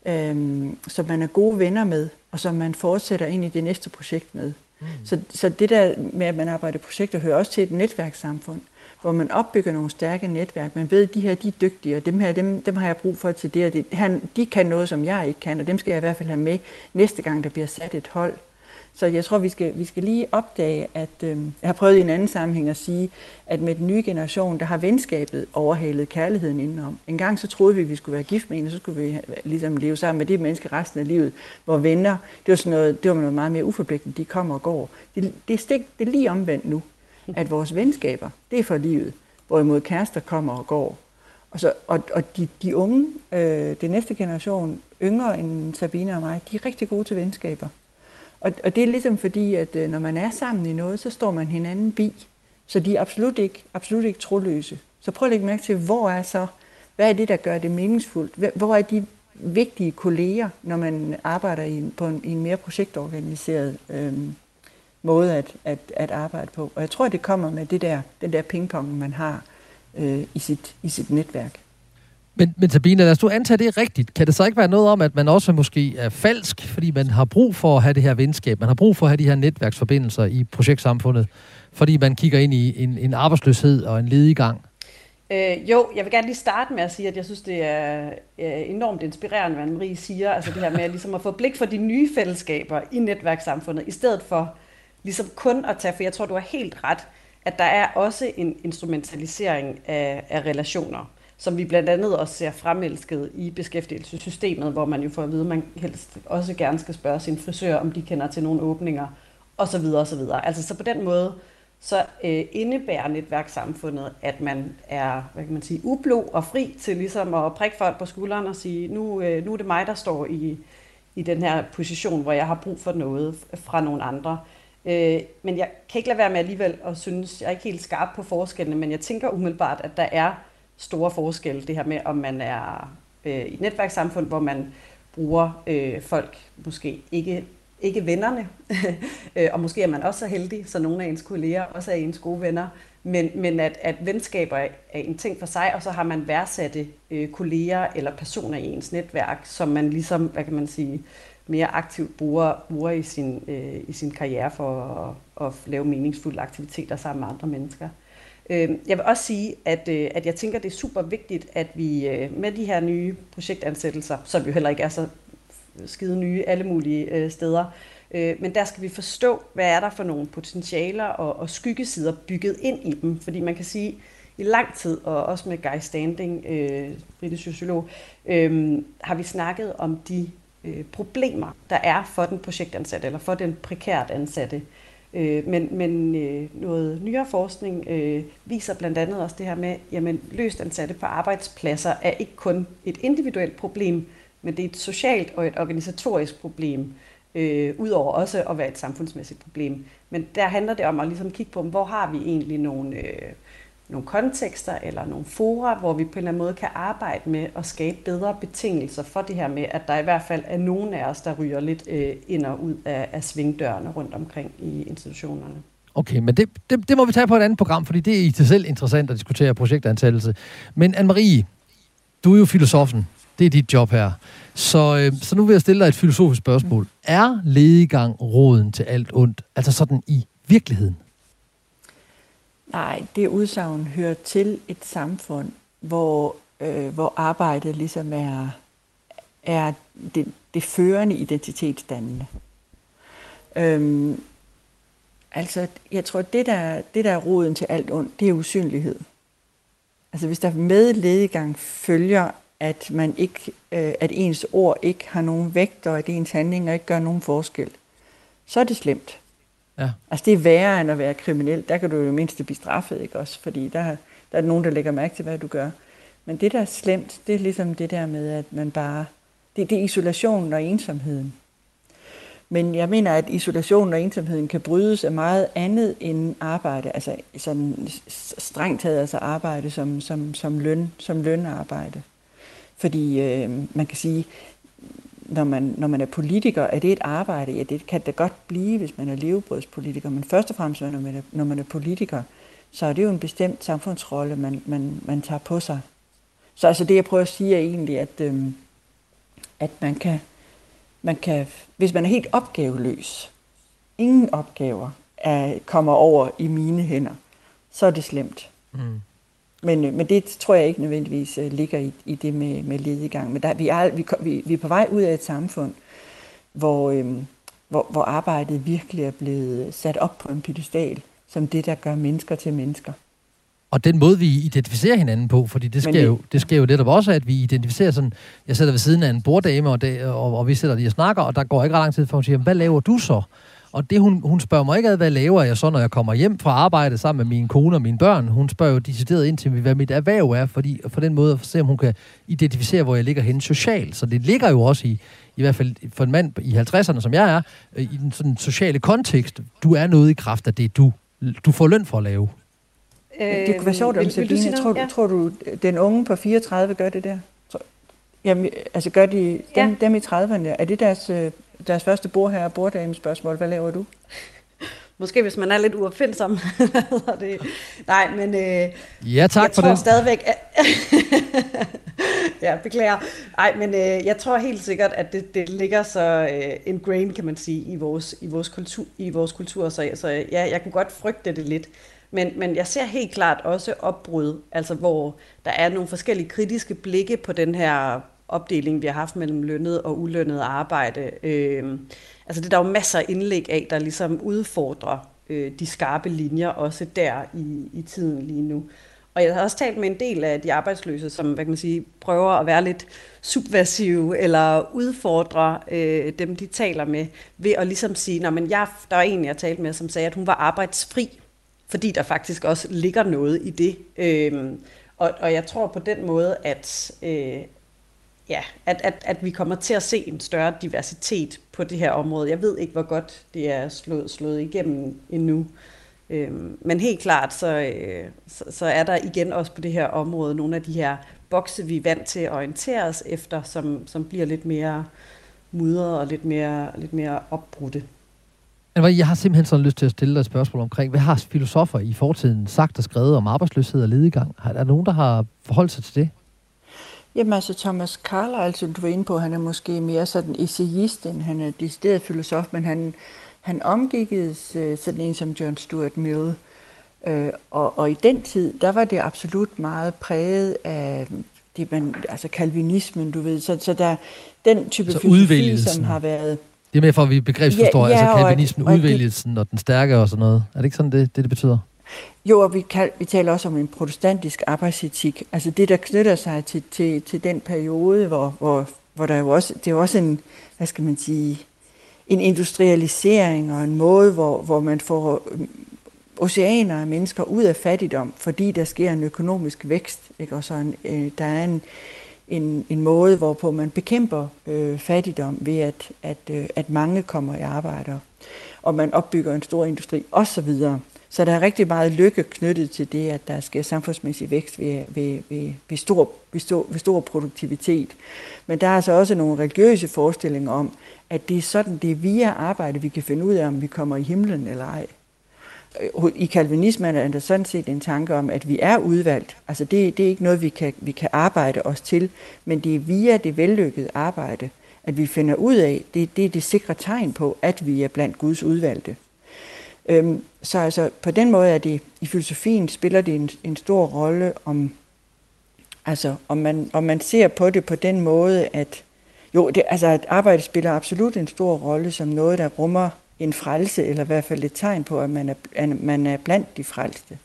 [0.05, 3.89] øhm, som man er gode venner med, og som man fortsætter ind i det næste
[3.89, 4.53] projekt med.
[4.79, 4.88] Mm.
[5.05, 8.62] Så, så det der med, at man arbejder i projekter, hører også til et netværkssamfund
[9.01, 10.75] hvor man opbygger nogle stærke netværk.
[10.75, 12.97] Man ved, at de her de er dygtige, og dem her, dem, dem har jeg
[12.97, 13.85] brug for til det, og det.
[13.91, 16.29] Han, de kan noget, som jeg ikke kan, og dem skal jeg i hvert fald
[16.29, 16.59] have med
[16.93, 18.33] næste gang, der bliver sat et hold.
[18.93, 22.01] Så jeg tror, vi skal, vi skal lige opdage, at øh, jeg har prøvet i
[22.01, 23.09] en anden sammenhæng at sige,
[23.47, 26.99] at med den nye generation, der har venskabet overhalet kærligheden indenom.
[27.07, 29.01] En gang så troede vi, at vi skulle være gift med en, og så skulle
[29.01, 31.33] vi ligesom leve sammen med det menneske resten af livet,
[31.65, 34.61] hvor venner, det var, sådan noget, det var noget meget mere uforpligtende, de kommer og
[34.61, 34.89] går.
[35.15, 36.81] Det, det, er, stik, det er lige omvendt nu
[37.36, 39.13] at vores venskaber, det er for livet,
[39.48, 40.98] hvorimod kærester kommer og går.
[41.52, 46.22] Og, så, og, og de, de unge, øh, den næste generation, yngre end Sabine og
[46.22, 47.67] mig, de er rigtig gode til venskaber.
[48.41, 51.10] Og, og det er ligesom fordi, at øh, når man er sammen i noget, så
[51.10, 52.28] står man hinanden bi.
[52.67, 54.80] Så de er absolut ikke, absolut ikke troløse.
[55.00, 56.48] Så prøv at lægge mærke til, hvor er så,
[56.96, 58.56] hvad er det, der gør det meningsfuldt?
[58.56, 62.58] Hvor er de vigtige kolleger, når man arbejder i en, på en, i en mere
[62.58, 64.13] projektorganiseret øh,
[65.03, 66.71] måde at, at, at arbejde på.
[66.75, 69.43] Og jeg tror, det kommer med det der, den der pingpong, man har
[69.97, 71.59] øh, i, sit, i sit netværk.
[72.35, 74.13] Men, men Sabine, lad os du antage, det er rigtigt.
[74.13, 77.07] Kan det så ikke være noget om, at man også måske er falsk, fordi man
[77.07, 79.23] har brug for at have det her venskab, man har brug for at have de
[79.23, 81.27] her netværksforbindelser i projektsamfundet,
[81.73, 84.61] fordi man kigger ind i en, en arbejdsløshed og en ledigang?
[85.31, 88.11] Øh, jo, jeg vil gerne lige starte med at sige, at jeg synes, det er
[88.65, 90.31] enormt inspirerende, hvad Marie siger.
[90.31, 93.91] Altså det her med ligesom at få blik for de nye fællesskaber i netværkssamfundet, i
[93.91, 94.55] stedet for
[95.03, 97.07] ligesom kun at tage, for jeg tror, du har helt ret,
[97.45, 102.51] at der er også en instrumentalisering af, af relationer, som vi blandt andet også ser
[102.51, 106.93] fremelsket i beskæftigelsessystemet, hvor man jo får at vide, at man helst også gerne skal
[106.93, 109.07] spørge sin frisør, om de kender til nogle åbninger,
[109.57, 109.85] osv.
[109.95, 110.19] osv.
[110.43, 111.33] Altså så på den måde,
[111.79, 116.97] så øh, indebærer netværkssamfundet, at man er, hvad kan man sige, ublo og fri til
[116.97, 119.93] ligesom at prikke folk på skulderen og sige, nu, øh, nu er det mig, der
[119.93, 120.57] står i,
[121.15, 124.39] i den her position, hvor jeg har brug for noget fra nogle andre.
[124.86, 127.82] Øh, men jeg kan ikke lade være med alligevel at synes, jeg er ikke helt
[127.82, 130.34] skarp på forskellene, men jeg tænker umiddelbart, at der er
[130.78, 132.91] store forskelle, det her med, om man er
[133.26, 134.74] øh, i et netværkssamfund, hvor man
[135.15, 137.46] bruger øh, folk, måske ikke,
[137.82, 138.48] ikke vennerne,
[139.36, 141.96] øh, og måske er man også så heldig, så nogle af ens kolleger også er
[141.96, 142.67] ens gode venner,
[143.04, 146.88] men, men at, at venskaber er en ting for sig, og så har man værdsatte
[147.12, 151.04] øh, kolleger eller personer i ens netværk, som man ligesom, hvad kan man sige,
[151.51, 154.83] mere aktivt bruger, bruger i, sin, øh, i sin karriere for
[155.41, 157.89] at, at lave meningsfulde aktiviteter sammen med andre mennesker.
[158.49, 161.67] Øh, jeg vil også sige, at, øh, at jeg tænker, det er super vigtigt, at
[161.75, 165.07] vi øh, med de her nye projektansættelser, som jo heller ikke er så
[165.85, 167.65] skide nye alle mulige øh, steder,
[168.11, 172.13] øh, men der skal vi forstå, hvad er der for nogle potentialer og, og skyggesider
[172.27, 173.97] bygget ind i dem, fordi man kan sige,
[174.37, 177.89] i lang tid, og også med Guy Standing, øh, britisk sociolog,
[178.25, 180.29] øh, har vi snakket om de
[180.63, 184.62] øh, problemer, der er for den projektansatte, eller for den prekært ansatte.
[185.13, 189.76] Øh, men men øh, noget nyere forskning øh, viser blandt andet også det her med,
[189.91, 194.08] jamen løst ansatte på arbejdspladser er ikke kun et individuelt problem,
[194.41, 196.93] men det er et socialt og et organisatorisk problem,
[197.36, 199.86] øh, udover også at være et samfundsmæssigt problem.
[200.10, 203.32] Men der handler det om at ligesom kigge på, hvor har vi egentlig nogle, øh,
[203.91, 207.47] nogle kontekster eller nogle fora, hvor vi på en eller anden måde kan arbejde med
[207.56, 210.93] at skabe bedre betingelser for det her med, at der i hvert fald er nogen
[210.93, 214.84] af os, der ryger lidt øh, ind og ud af, af svingdørene rundt omkring i
[214.84, 215.56] institutionerne.
[215.95, 218.21] Okay, men det, det, det må vi tage på et andet program, fordi det er
[218.21, 220.36] i sig selv interessant at diskutere projektansættelse.
[220.75, 221.43] Men Anne-Marie,
[222.23, 223.08] du er jo filosofen.
[223.39, 224.12] Det er dit job her.
[224.54, 226.88] Så, øh, så nu vil jeg stille dig et filosofisk spørgsmål.
[227.04, 229.41] Er ledegang råden til alt ondt?
[229.56, 230.97] Altså sådan i virkeligheden?
[232.71, 238.49] Nej, det udsagn hører til et samfund, hvor, øh, hvor arbejdet ligesom er,
[239.43, 239.73] er
[240.15, 242.25] det, det førende identitetsdannende.
[243.55, 244.23] Øhm,
[245.31, 248.99] altså, jeg tror, det der, det der er roden til alt ondt, det er usynlighed.
[250.13, 255.21] Altså, hvis der med ledegang følger, at man ikke, øh, at ens ord ikke har
[255.21, 257.69] nogen vægt, og at ens handlinger ikke gør nogen forskel,
[258.45, 259.20] så er det slemt.
[259.82, 259.89] Ja.
[260.12, 261.63] Altså det er værre end at være kriminel.
[261.67, 263.39] Der kan du jo mindst blive straffet, ikke også?
[263.39, 263.84] Fordi der,
[264.32, 265.70] der er nogen, der lægger mærke til, hvad du gør.
[266.26, 269.06] Men det, der er slemt, det er ligesom det der med, at man bare...
[269.56, 271.34] Det, det er isolationen og ensomheden.
[272.50, 276.91] Men jeg mener, at isolationen og ensomheden kan brydes af meget andet end arbejde.
[276.91, 277.88] Altså sådan
[278.38, 282.02] strengt taget altså arbejde som, som, som, løn, som lønarbejde.
[282.78, 284.26] Fordi øh, man kan sige,
[285.32, 287.52] når man, når man er politiker, er det et arbejde?
[287.52, 291.00] Ja, det kan det godt blive, hvis man er levebrødspolitiker, men først og fremmest, når
[291.00, 292.24] man er, når man er politiker,
[292.72, 295.82] så er det jo en bestemt samfundsrolle, man, man, man tager på sig.
[296.56, 298.56] Så altså det, jeg prøver at sige, er egentlig, at, øhm,
[299.60, 300.20] at man, kan,
[301.02, 303.32] man kan, hvis man er helt opgaveløs,
[303.98, 307.15] ingen opgaver er, kommer over i mine hænder,
[307.72, 308.50] så er det slemt.
[308.72, 309.02] Mm.
[309.62, 312.80] Men, øh, men det tror jeg ikke nødvendigvis uh, ligger i, i det med, med
[312.80, 313.34] ledegang.
[313.34, 315.74] Men der, vi, er, vi, vi, vi er på vej ud af et samfund,
[316.54, 317.28] hvor, øhm,
[317.69, 321.95] hvor, hvor arbejdet virkelig er blevet sat op på en pedestal, som det, der gør
[321.95, 322.93] mennesker til mennesker.
[323.71, 326.65] Og den måde, vi identificerer hinanden på, fordi det sker, det, jo, det sker jo
[326.65, 328.13] netop også, at vi identificerer sådan,
[328.47, 330.91] jeg sætter ved siden af en borddame, og, det, og, og vi sætter lige og
[330.91, 333.21] snakker, og der går ikke ret lang tid, for at sige, hvad laver du så?
[333.73, 336.13] Og det, hun, hun spørger mig ikke ad, hvad laver jeg så, når jeg kommer
[336.13, 338.27] hjem fra arbejde sammen med min kone og mine børn.
[338.27, 341.39] Hun spørger jo decideret ind til, hvad mit erhverv er, fordi for den måde at
[341.45, 341.93] se, om hun kan
[342.27, 343.95] identificere, hvor jeg ligger henne socialt.
[343.95, 344.99] Så det ligger jo også i,
[345.38, 347.41] i hvert fald for en mand i 50'erne, som jeg er,
[347.77, 349.39] i den sådan sociale kontekst.
[349.63, 350.91] Du er noget i kraft af det, du,
[351.45, 352.29] du får løn for at lave.
[353.21, 354.88] Øh, det kunne være sjovt, om Sabine, tror, ja.
[354.91, 355.31] tror du,
[355.62, 357.17] den unge på 34 gør det der?
[358.23, 359.75] Jamen, altså gør de, dem, ja.
[359.81, 361.31] dem i 30'erne, er det deres øh,
[361.67, 363.38] deres første bord her, borddame spørgsmål.
[363.38, 363.86] Hvad laver du?
[364.97, 366.39] Måske hvis man er lidt uopfindsom.
[367.19, 367.41] det.
[367.88, 368.69] Nej, men øh,
[369.15, 369.80] ja, tak jeg for tror det.
[369.80, 370.24] stadigvæk...
[370.26, 370.38] At
[372.41, 372.97] ja, beklager.
[373.38, 377.26] Nej, men øh, jeg tror helt sikkert, at det, det ligger så øh, ingrained, kan
[377.26, 379.69] man sige, i vores, i vores, kultur, i vores kultur.
[379.69, 381.67] Så, så ja, jeg kunne godt frygte det lidt.
[382.12, 386.76] Men, men jeg ser helt klart også opbrud, altså hvor der er nogle forskellige kritiske
[386.76, 391.12] blikke på den her opdeling, vi har haft mellem lønnet og ulønnet arbejde.
[391.24, 391.80] Øh,
[392.28, 394.98] altså det der er jo masser af indlæg af, der ligesom udfordrer
[395.30, 398.63] øh, de skarpe linjer også der i, i tiden lige nu.
[399.13, 401.58] Og jeg har også talt med en del af de arbejdsløse, som hvad kan man
[401.58, 402.88] sige, prøver at være lidt
[403.22, 407.06] subversive eller udfordre øh, dem, de taler med,
[407.38, 410.15] ved at ligesom sige, men jeg, der var en, jeg talte med, som sagde, at
[410.15, 411.20] hun var arbejdsfri,
[411.67, 413.78] fordi der faktisk også ligger noget i det.
[413.98, 414.52] Øh,
[414.98, 417.39] og, og jeg tror på den måde, at, øh,
[418.29, 421.91] ja, at, at, at vi kommer til at se en større diversitet på det her
[421.91, 422.29] område.
[422.29, 425.46] Jeg ved ikke, hvor godt det er slået, slået igennem endnu.
[426.10, 429.87] Øhm, men helt klart, så, øh, så, så er der igen også på det her
[429.87, 430.98] område nogle af de her
[431.29, 434.85] bokse, vi er vant til at orientere os efter, som, som bliver lidt mere
[435.52, 437.83] mudret og lidt mere, lidt mere opbrudte.
[438.75, 441.79] Jeg har simpelthen sådan lyst til at stille dig et spørgsmål omkring, hvad har filosofer
[441.79, 444.35] i fortiden sagt og skrevet om arbejdsløshed og lediggang?
[444.46, 446.10] Er der nogen, der har forholdt sig til det?
[447.15, 451.05] Jamen altså Thomas Carlyle, som du var inde på, han er måske mere sådan essayist,
[451.05, 452.93] end han er decideret filosof, men han,
[453.41, 456.33] han omgikkedes øh, sådan en som John Stuart Mill.
[457.07, 461.07] Øh, og, og i den tid, der var det absolut meget præget af
[461.57, 463.39] det, man, altså kalvinismen, du ved.
[463.39, 463.95] Så, så der
[464.45, 466.37] den type så filosofi, som har været...
[466.73, 469.57] Det er med for, at vi begrebsforstår, ja, ja, altså kalvinismen, og, udvælgelsen og den
[469.57, 470.43] stærke og sådan noget.
[470.53, 471.57] Er det ikke sådan, det, det, det betyder?
[472.25, 475.23] Jo, og vi, kan, vi taler også om en protestantisk arbejdsetik.
[475.31, 479.29] Altså det, der knytter sig til, til, til den periode, hvor, hvor, hvor der jo
[479.29, 480.19] også, det er jo også en,
[480.58, 481.39] hvad skal man sige,
[482.08, 485.50] en industrialisering og en måde, hvor, hvor man får mm,
[486.17, 490.00] oceaner af mennesker ud af fattigdom, fordi der sker en økonomisk vækst.
[490.19, 490.35] Ikke?
[490.35, 491.62] Og så en, øh, der er en,
[492.27, 497.35] en, en måde, hvorpå man bekæmper øh, fattigdom ved, at, at, øh, at mange kommer
[497.37, 498.00] i arbejde,
[498.62, 500.50] og man opbygger en stor industri osv.
[501.13, 504.83] Så der er rigtig meget lykke knyttet til det, at der sker samfundsmæssig vækst ved,
[504.87, 507.89] ved, ved, ved, stor, ved, stor, ved stor produktivitet.
[508.47, 510.77] Men der er altså også nogle religiøse forestillinger om,
[511.09, 513.67] at det er sådan, det er via arbejde, vi kan finde ud af, om vi
[513.67, 514.87] kommer i himlen eller ej.
[515.81, 519.37] Øh, I kalvinismen er der sådan set en tanke om, at vi er udvalgt.
[519.47, 522.09] Altså det, det er ikke noget, vi kan, vi kan arbejde os til,
[522.45, 524.49] men det er via det vellykkede arbejde,
[524.83, 527.87] at vi finder ud af, det, det er det sikre tegn på, at vi er
[527.87, 528.95] blandt Guds udvalgte.
[529.90, 533.86] Øhm, så altså, på den måde er det, i filosofien spiller det en, en stor
[533.86, 534.73] rolle, om,
[535.86, 538.84] altså, om, man, om man ser på det på den måde, at
[539.34, 543.34] jo, det, altså, at arbejde spiller absolut en stor rolle som noget, der rummer en
[543.34, 546.58] frelse, eller i hvert fald et tegn på, at man er, at man er blandt
[546.58, 547.17] de frelste.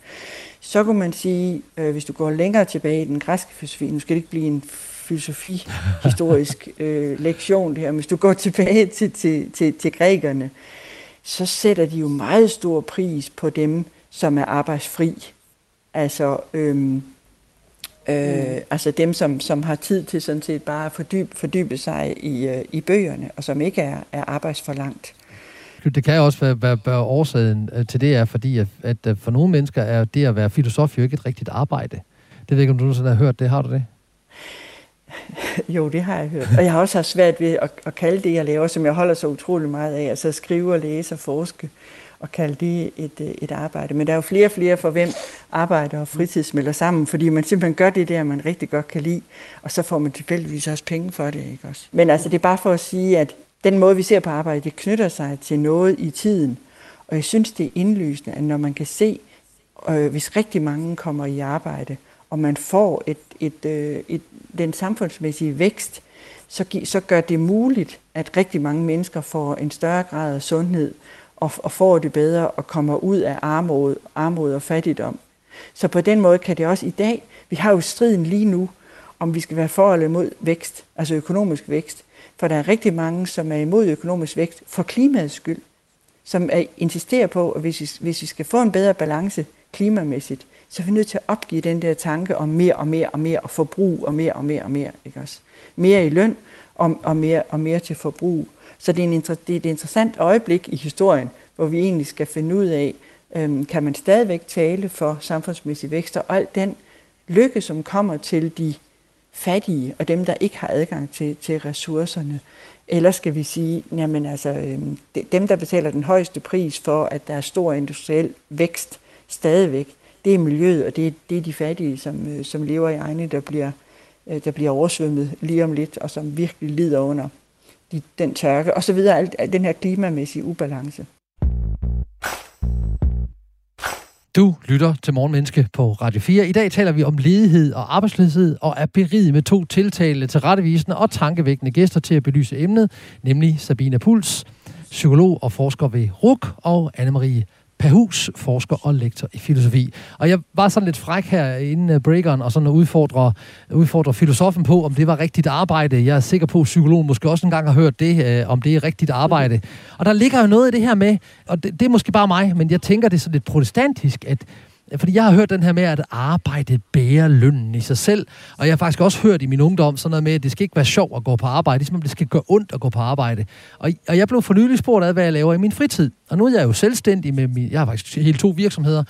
[0.61, 4.01] Så kunne man sige, øh, hvis du går længere tilbage i den græske filosofi, nu
[4.01, 4.63] skal det ikke blive en
[5.07, 10.51] filosofi-historisk øh, lektion det her, men hvis du går tilbage til, til, til, til grækerne,
[11.27, 15.33] så sætter de jo meget stor pris på dem, som er arbejdsfri.
[15.95, 17.03] Altså, øhm,
[18.09, 18.61] øh, mm.
[18.71, 22.49] altså dem, som, som har tid til sådan set bare at fordybe, fordybe sig i,
[22.49, 25.15] øh, i bøgerne, og som ikke er, er arbejdsforlangt.
[25.85, 29.17] Det kan også være, være, være årsagen øh, til det, er, fordi at, at øh,
[29.17, 32.01] for nogle mennesker er det at være filosof jo ikke et rigtigt arbejde.
[32.49, 33.51] Det ved ikke, om du sådan har hørt det.
[33.51, 33.85] Har du det?
[35.69, 36.49] Jo, det har jeg hørt.
[36.59, 38.93] Og jeg har også haft svært ved at, at kalde det, jeg laver, som jeg
[38.93, 41.71] holder så utrolig meget af, altså skrive og læse og forske,
[42.21, 43.95] og kalde det et, øh, et arbejde.
[43.95, 45.09] Men der er jo flere og flere, for hvem
[45.53, 49.03] arbejde og fritid smelter sammen, fordi man simpelthen gør det der, man rigtig godt kan
[49.03, 49.23] lide,
[49.63, 51.45] og så får man tilfældigvis også penge for det.
[51.53, 51.87] Ikke også?
[51.93, 53.35] Men altså, det er bare for at sige, at
[53.65, 56.59] den måde, vi ser på arbejde, det knytter sig til noget i tiden.
[57.09, 59.21] Og jeg synes, det er indlysende, at når man kan se,
[59.89, 61.97] øh, hvis rigtig mange kommer i arbejde,
[62.31, 64.23] og man får et, et, øh, et,
[64.59, 66.03] den samfundsmæssige vækst,
[66.49, 70.95] så, så gør det muligt, at rigtig mange mennesker får en større grad af sundhed
[71.37, 75.19] og, og får det bedre og kommer ud af armod, armod og fattigdom.
[75.75, 78.69] Så på den måde kan det også i dag, vi har jo striden lige nu,
[79.19, 82.05] om vi skal være for eller imod vækst, altså økonomisk vækst.
[82.39, 85.63] For der er rigtig mange, som er imod økonomisk vækst for klimaets skyld,
[86.25, 90.47] som er, insisterer på, at hvis vi, hvis vi skal få en bedre balance klimamæssigt,
[90.69, 93.19] så er vi nødt til at opgive den der tanke om mere og mere og
[93.19, 94.91] mere og forbrug og mere og mere og mere.
[95.05, 95.39] Ikke også?
[95.77, 96.37] Mere i løn
[96.75, 98.49] og, og, mere, og mere til forbrug.
[98.79, 102.27] Så det er, en, det er et interessant øjeblik i historien, hvor vi egentlig skal
[102.27, 102.95] finde ud af,
[103.37, 106.77] øhm, kan man stadigvæk tale for samfundsmæssig vækst og alt den
[107.29, 108.75] lykke, som kommer til de
[109.33, 112.41] fattige og dem, der ikke har adgang til, til ressourcerne.
[112.89, 114.99] Eller skal vi sige, jamen altså, øhm,
[115.33, 119.89] dem, der betaler den højeste pris for, at der er stor industriel vækst stadigvæk,
[120.27, 122.95] det er miljøet, og det er, det er de fattige, som, øh, som lever i
[122.95, 123.71] egne, der bliver,
[124.27, 127.29] øh, der bliver oversvømmet lige om lidt, og som virkelig lider under
[127.93, 131.07] de, den tørke, og så videre, alt, alt den her klimamæssige ubalance.
[134.37, 136.49] Du lytter til Morgenmenneske på Radio 4.
[136.49, 140.41] I dag taler vi om ledighed og arbejdsløshed, og er beriget med to tiltale til
[140.41, 144.45] rettevisende og tankevækkende gæster til at belyse emnet, nemlig Sabina Puls,
[144.91, 147.43] psykolog og forsker ved RUK, og Anne-Marie
[147.87, 149.93] Perhus, forsker og lektor i filosofi.
[150.19, 153.33] Og jeg var sådan lidt fræk her inden øh, breakeren, og sådan at udfordre,
[153.71, 156.05] udfordre filosofen på, om det var rigtigt arbejde.
[156.05, 158.77] Jeg er sikker på, at psykologen måske også engang har hørt det, øh, om det
[158.77, 159.61] er rigtigt arbejde.
[159.99, 161.19] Og der ligger jo noget i det her med,
[161.49, 164.39] og det, det er måske bare mig, men jeg tænker, det sådan lidt protestantisk, at
[164.97, 168.27] fordi jeg har hørt den her med, at arbejde bærer lønnen i sig selv.
[168.59, 170.63] Og jeg har faktisk også hørt i min ungdom sådan noget med, at det skal
[170.65, 171.79] ikke være sjovt at gå på arbejde.
[171.79, 173.45] Ligesom det skal gøre ondt at gå på arbejde.
[173.79, 176.11] Og, og jeg blev for nylig spurgt af, hvad jeg laver i min fritid.
[176.31, 177.71] Og nu er jeg jo selvstændig med min...
[177.71, 179.05] Jeg har faktisk helt to virksomheder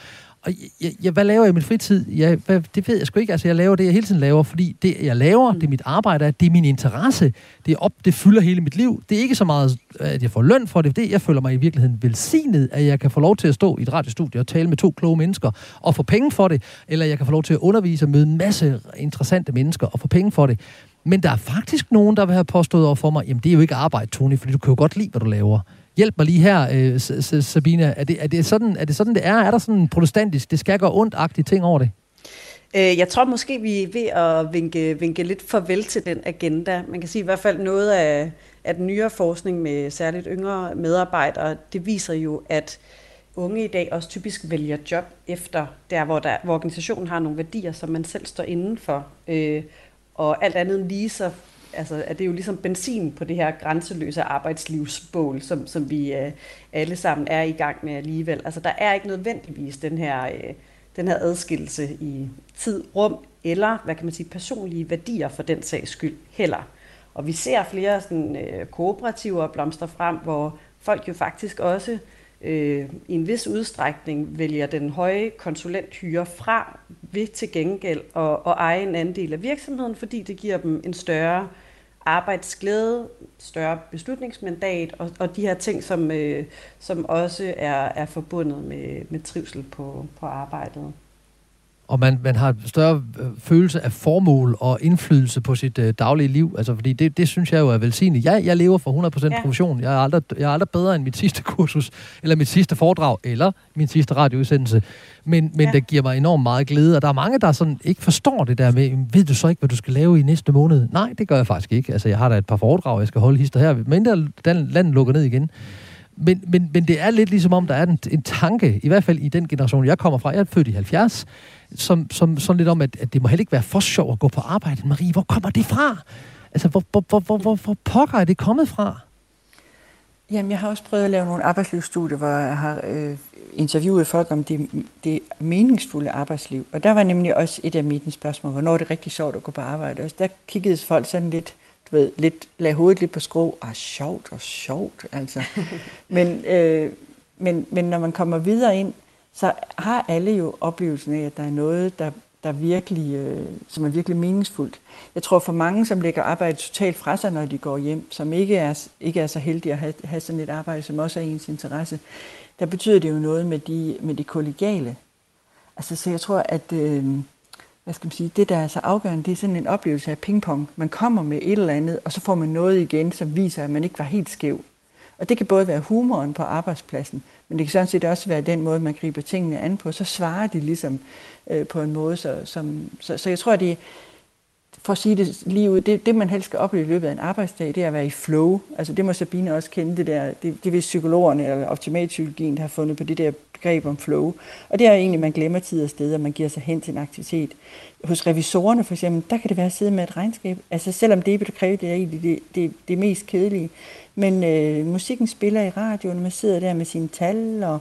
[0.46, 2.10] og jeg, jeg, hvad laver jeg i min fritid?
[2.10, 3.32] Jeg, hvad, det ved jeg sgu ikke.
[3.32, 5.60] Altså, jeg laver det, jeg hele tiden laver, fordi det, jeg laver, mm.
[5.60, 7.32] det er mit arbejde, det er min interesse.
[7.66, 9.02] Det er op, det fylder hele mit liv.
[9.08, 10.96] Det er ikke så meget, at jeg får løn for det.
[10.96, 11.10] det.
[11.10, 13.82] Jeg føler mig i virkeligheden velsignet, at jeg kan få lov til at stå i
[13.82, 16.62] et radiostudie og tale med to kloge mennesker og få penge for det.
[16.88, 20.00] Eller jeg kan få lov til at undervise og møde en masse interessante mennesker og
[20.00, 20.60] få penge for det.
[21.04, 23.54] Men der er faktisk nogen, der vil have påstået over for mig, jamen det er
[23.54, 25.60] jo ikke arbejde, Tony, fordi du kan jo godt lide, hvad du laver.
[25.96, 27.00] Hjælp mig lige her, øh,
[27.42, 27.94] Sabina.
[27.96, 29.34] Er det, er, det sådan, er det sådan, det er?
[29.36, 31.90] Er der sådan en protestantisk, det skal gå ondt-agtige ting over det?
[32.76, 36.82] Øh, jeg tror måske, vi er ved at vinke, vinke lidt farvel til den agenda.
[36.88, 38.30] Man kan sige i hvert fald noget af,
[38.64, 42.78] af den nyere forskning med særligt yngre medarbejdere, det viser jo, at
[43.36, 47.36] unge i dag også typisk vælger job efter der, hvor, der, hvor organisationen har nogle
[47.36, 49.06] værdier, som man selv står inden for.
[49.28, 49.62] Øh,
[50.14, 51.30] og alt andet lige så
[51.76, 56.14] altså, at det er jo ligesom benzin på det her grænseløse arbejdslivsbål, som, som vi
[56.14, 56.32] øh,
[56.72, 58.42] alle sammen er i gang med alligevel.
[58.44, 60.54] Altså, der er ikke nødvendigvis den her, øh,
[60.96, 65.62] den her adskillelse i tid, rum eller, hvad kan man sige, personlige værdier for den
[65.62, 66.68] sags skyld heller.
[67.14, 71.98] Og vi ser flere sådan, øh, kooperativer blomstre frem, hvor folk jo faktisk også
[72.40, 78.54] øh, i en vis udstrækning vælger den høje konsulenthyre fra ved til gengæld at, at
[78.56, 81.48] eje en andel af virksomheden, fordi det giver dem en større
[82.06, 86.44] arbejdsglæde, større beslutningsmandat og, og de her ting, som, øh,
[86.78, 90.92] som også er, er forbundet med, med trivsel på, på arbejdet
[91.88, 96.28] og man, man har større øh, følelse af formål og indflydelse på sit øh, daglige
[96.28, 96.54] liv.
[96.58, 98.24] Altså, fordi det, det synes jeg jo er velsignet.
[98.24, 99.42] Jeg, jeg lever for 100% ja.
[99.42, 99.80] profession.
[99.80, 101.90] Jeg er, aldrig, jeg er aldrig bedre end mit sidste kursus,
[102.22, 104.82] eller mit sidste foredrag, eller min sidste radioudsendelse.
[105.24, 105.72] Men, men ja.
[105.72, 108.58] det giver mig enormt meget glæde, og der er mange, der sådan ikke forstår det
[108.58, 110.88] der med, ved du så ikke, hvad du skal lave i næste måned?
[110.92, 111.92] Nej, det gør jeg faktisk ikke.
[111.92, 114.68] Altså, jeg har da et par foredrag, jeg skal holde hister her, men der, den
[114.68, 115.50] landet lukker ned igen.
[116.16, 119.04] Men, men, men det er lidt ligesom om, der er en, en tanke, i hvert
[119.04, 120.30] fald i den generation, jeg kommer fra.
[120.30, 121.26] Jeg er født i 70,
[121.74, 124.18] som, som sådan lidt om, at, at det må heller ikke være for sjov at
[124.18, 124.88] gå på arbejde.
[124.88, 125.96] Marie, hvor kommer det fra?
[126.52, 129.00] Altså, hvor, hvor, hvor, hvor, hvor, hvor pokker er det kommet fra?
[130.30, 133.16] Jamen, jeg har også prøvet at lave nogle arbejdslivsstudier, hvor jeg har øh,
[133.54, 134.70] interviewet folk om det,
[135.04, 136.66] det meningsfulde arbejdsliv.
[136.72, 139.42] Og der var nemlig også et af mine spørgsmål, hvornår er det rigtig sjovt at
[139.42, 140.02] gå på arbejde?
[140.02, 141.54] Og der kiggede folk sådan lidt,
[141.90, 143.58] du ved, lidt, lagde hovedet lidt på skrå.
[143.62, 145.42] Ah, sjovt og sjovt, altså.
[146.08, 146.92] men, øh,
[147.38, 148.92] men, men når man kommer videre ind,
[149.36, 152.10] så har alle jo oplevelsen af, at der er noget, der,
[152.44, 154.80] der virkelig, øh, som er virkelig meningsfuldt.
[155.14, 158.32] Jeg tror for mange, som lægger arbejde totalt fra sig, når de går hjem, som
[158.32, 161.24] ikke er, ikke er så heldige at have, have sådan et arbejde, som også er
[161.24, 161.98] ens interesse,
[162.58, 164.96] der betyder det jo noget med de, med de kollegiale.
[165.76, 167.04] Altså, så jeg tror, at øh,
[167.84, 170.18] hvad skal man sige, det, der er så afgørende, det er sådan en oplevelse af
[170.18, 170.68] pingpong.
[170.76, 173.70] Man kommer med et eller andet, og så får man noget igen, som viser, at
[173.70, 174.64] man ikke var helt skæv.
[175.18, 178.40] Og det kan både være humoren på arbejdspladsen, men det kan sådan set også være
[178.40, 179.92] den måde, man griber tingene an på.
[179.92, 180.98] Så svarer de ligesom
[181.50, 183.78] øh, på en måde, så, som, så, så jeg tror, at det,
[184.82, 187.12] for at sige det lige ud, det, det man helst skal opleve i løbet af
[187.12, 188.60] en arbejdsdag, det er at være i flow.
[188.78, 192.68] Altså det må Sabine også kende, det der, det, det vil psykologerne eller optimalpsykologien, har
[192.68, 194.34] fundet på det der begreb om flow.
[194.68, 196.80] Og det er egentlig, at man glemmer tid og sted, og man giver sig hen
[196.80, 197.50] til en aktivitet.
[198.04, 200.58] Hos revisorerne for eksempel, der kan det være at sidde med et regnskab.
[200.70, 203.70] Altså selvom det og det er egentlig det, det, det mest kedelige.
[204.14, 207.78] Men øh, musikken spiller i radioen, man sidder der med sine tal, og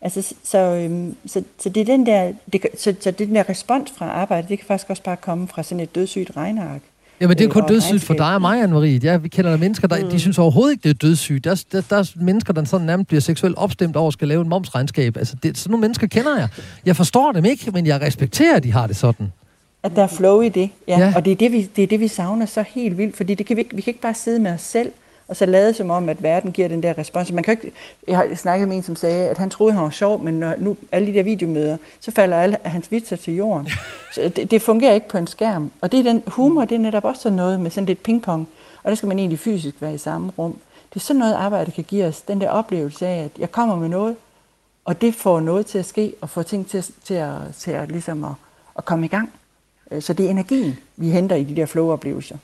[0.00, 3.48] altså, så, øh, så, så, det er den der, det, så, så det den der
[3.48, 6.80] respons fra arbejdet, det kan faktisk også bare komme fra sådan et dødssygt regneark.
[7.20, 9.04] Jamen, det er kun dødssygt for dig og mig, Anne-Marie.
[9.04, 10.10] Ja, vi kender der mennesker, der mm.
[10.10, 11.44] de synes overhovedet ikke, det er dødssygt.
[11.44, 14.48] Der, der, der er mennesker, der sådan nærmest bliver seksuelt opstemt over, skal lave en
[14.48, 15.16] momsregnskab.
[15.16, 16.48] Altså, det, sådan nogle mennesker kender jeg.
[16.86, 19.32] Jeg forstår dem ikke, men jeg respekterer, at de har det sådan.
[19.82, 20.98] At der er flow i det, ja.
[20.98, 21.12] ja.
[21.16, 23.46] Og det er det, vi, det er det, vi savner så helt vildt, fordi det
[23.46, 24.92] kan vi, vi kan ikke bare sidde med os selv
[25.28, 27.32] og så lade som om, at verden giver den der respons.
[27.32, 27.72] Man kan ikke,
[28.08, 30.54] jeg har snakket med en, som sagde, at han troede, han var sjov, men når
[30.58, 33.68] nu alle de der videomøder, så falder alle hans vitser til jorden.
[34.14, 35.70] Så det, det fungerer ikke på en skærm.
[35.80, 38.48] Og det er den humor, det er netop også sådan noget med sådan lidt pingpong.
[38.82, 40.58] Og der skal man egentlig fysisk være i samme rum.
[40.94, 43.76] Det er sådan noget arbejde kan give os, den der oplevelse af, at jeg kommer
[43.76, 44.16] med noget,
[44.84, 47.88] og det får noget til at ske, og får ting til, til, at, til at,
[47.88, 48.30] ligesom at,
[48.78, 49.32] at komme i gang.
[50.00, 52.36] Så det er energien, vi henter i de der flow-oplevelser.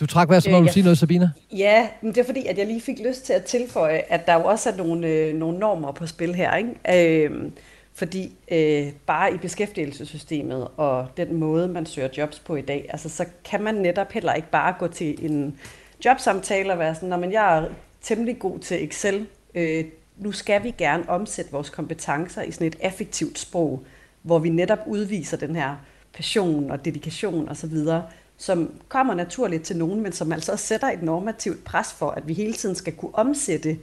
[0.00, 1.30] Du trak hvad, så må øh, du sige noget, Sabina?
[1.52, 4.34] Ja, men det er fordi, at jeg lige fik lyst til at tilføje, at der
[4.34, 6.56] jo også er nogle, øh, nogle normer på spil her.
[6.56, 7.24] Ikke?
[7.24, 7.50] Øh,
[7.94, 13.08] fordi øh, bare i beskæftigelsessystemet og den måde, man søger jobs på i dag, altså,
[13.08, 15.58] så kan man netop heller ikke bare gå til en
[16.04, 17.68] jobsamtale og være sådan, men jeg er
[18.02, 19.26] temmelig god til Excel.
[19.54, 19.84] Øh,
[20.16, 23.84] nu skal vi gerne omsætte vores kompetencer i sådan et effektivt sprog,
[24.22, 25.76] hvor vi netop udviser den her
[26.14, 27.76] passion og dedikation osv.,
[28.36, 32.28] som kommer naturligt til nogen, men som altså også sætter et normativt pres for, at
[32.28, 33.78] vi hele tiden skal kunne omsætte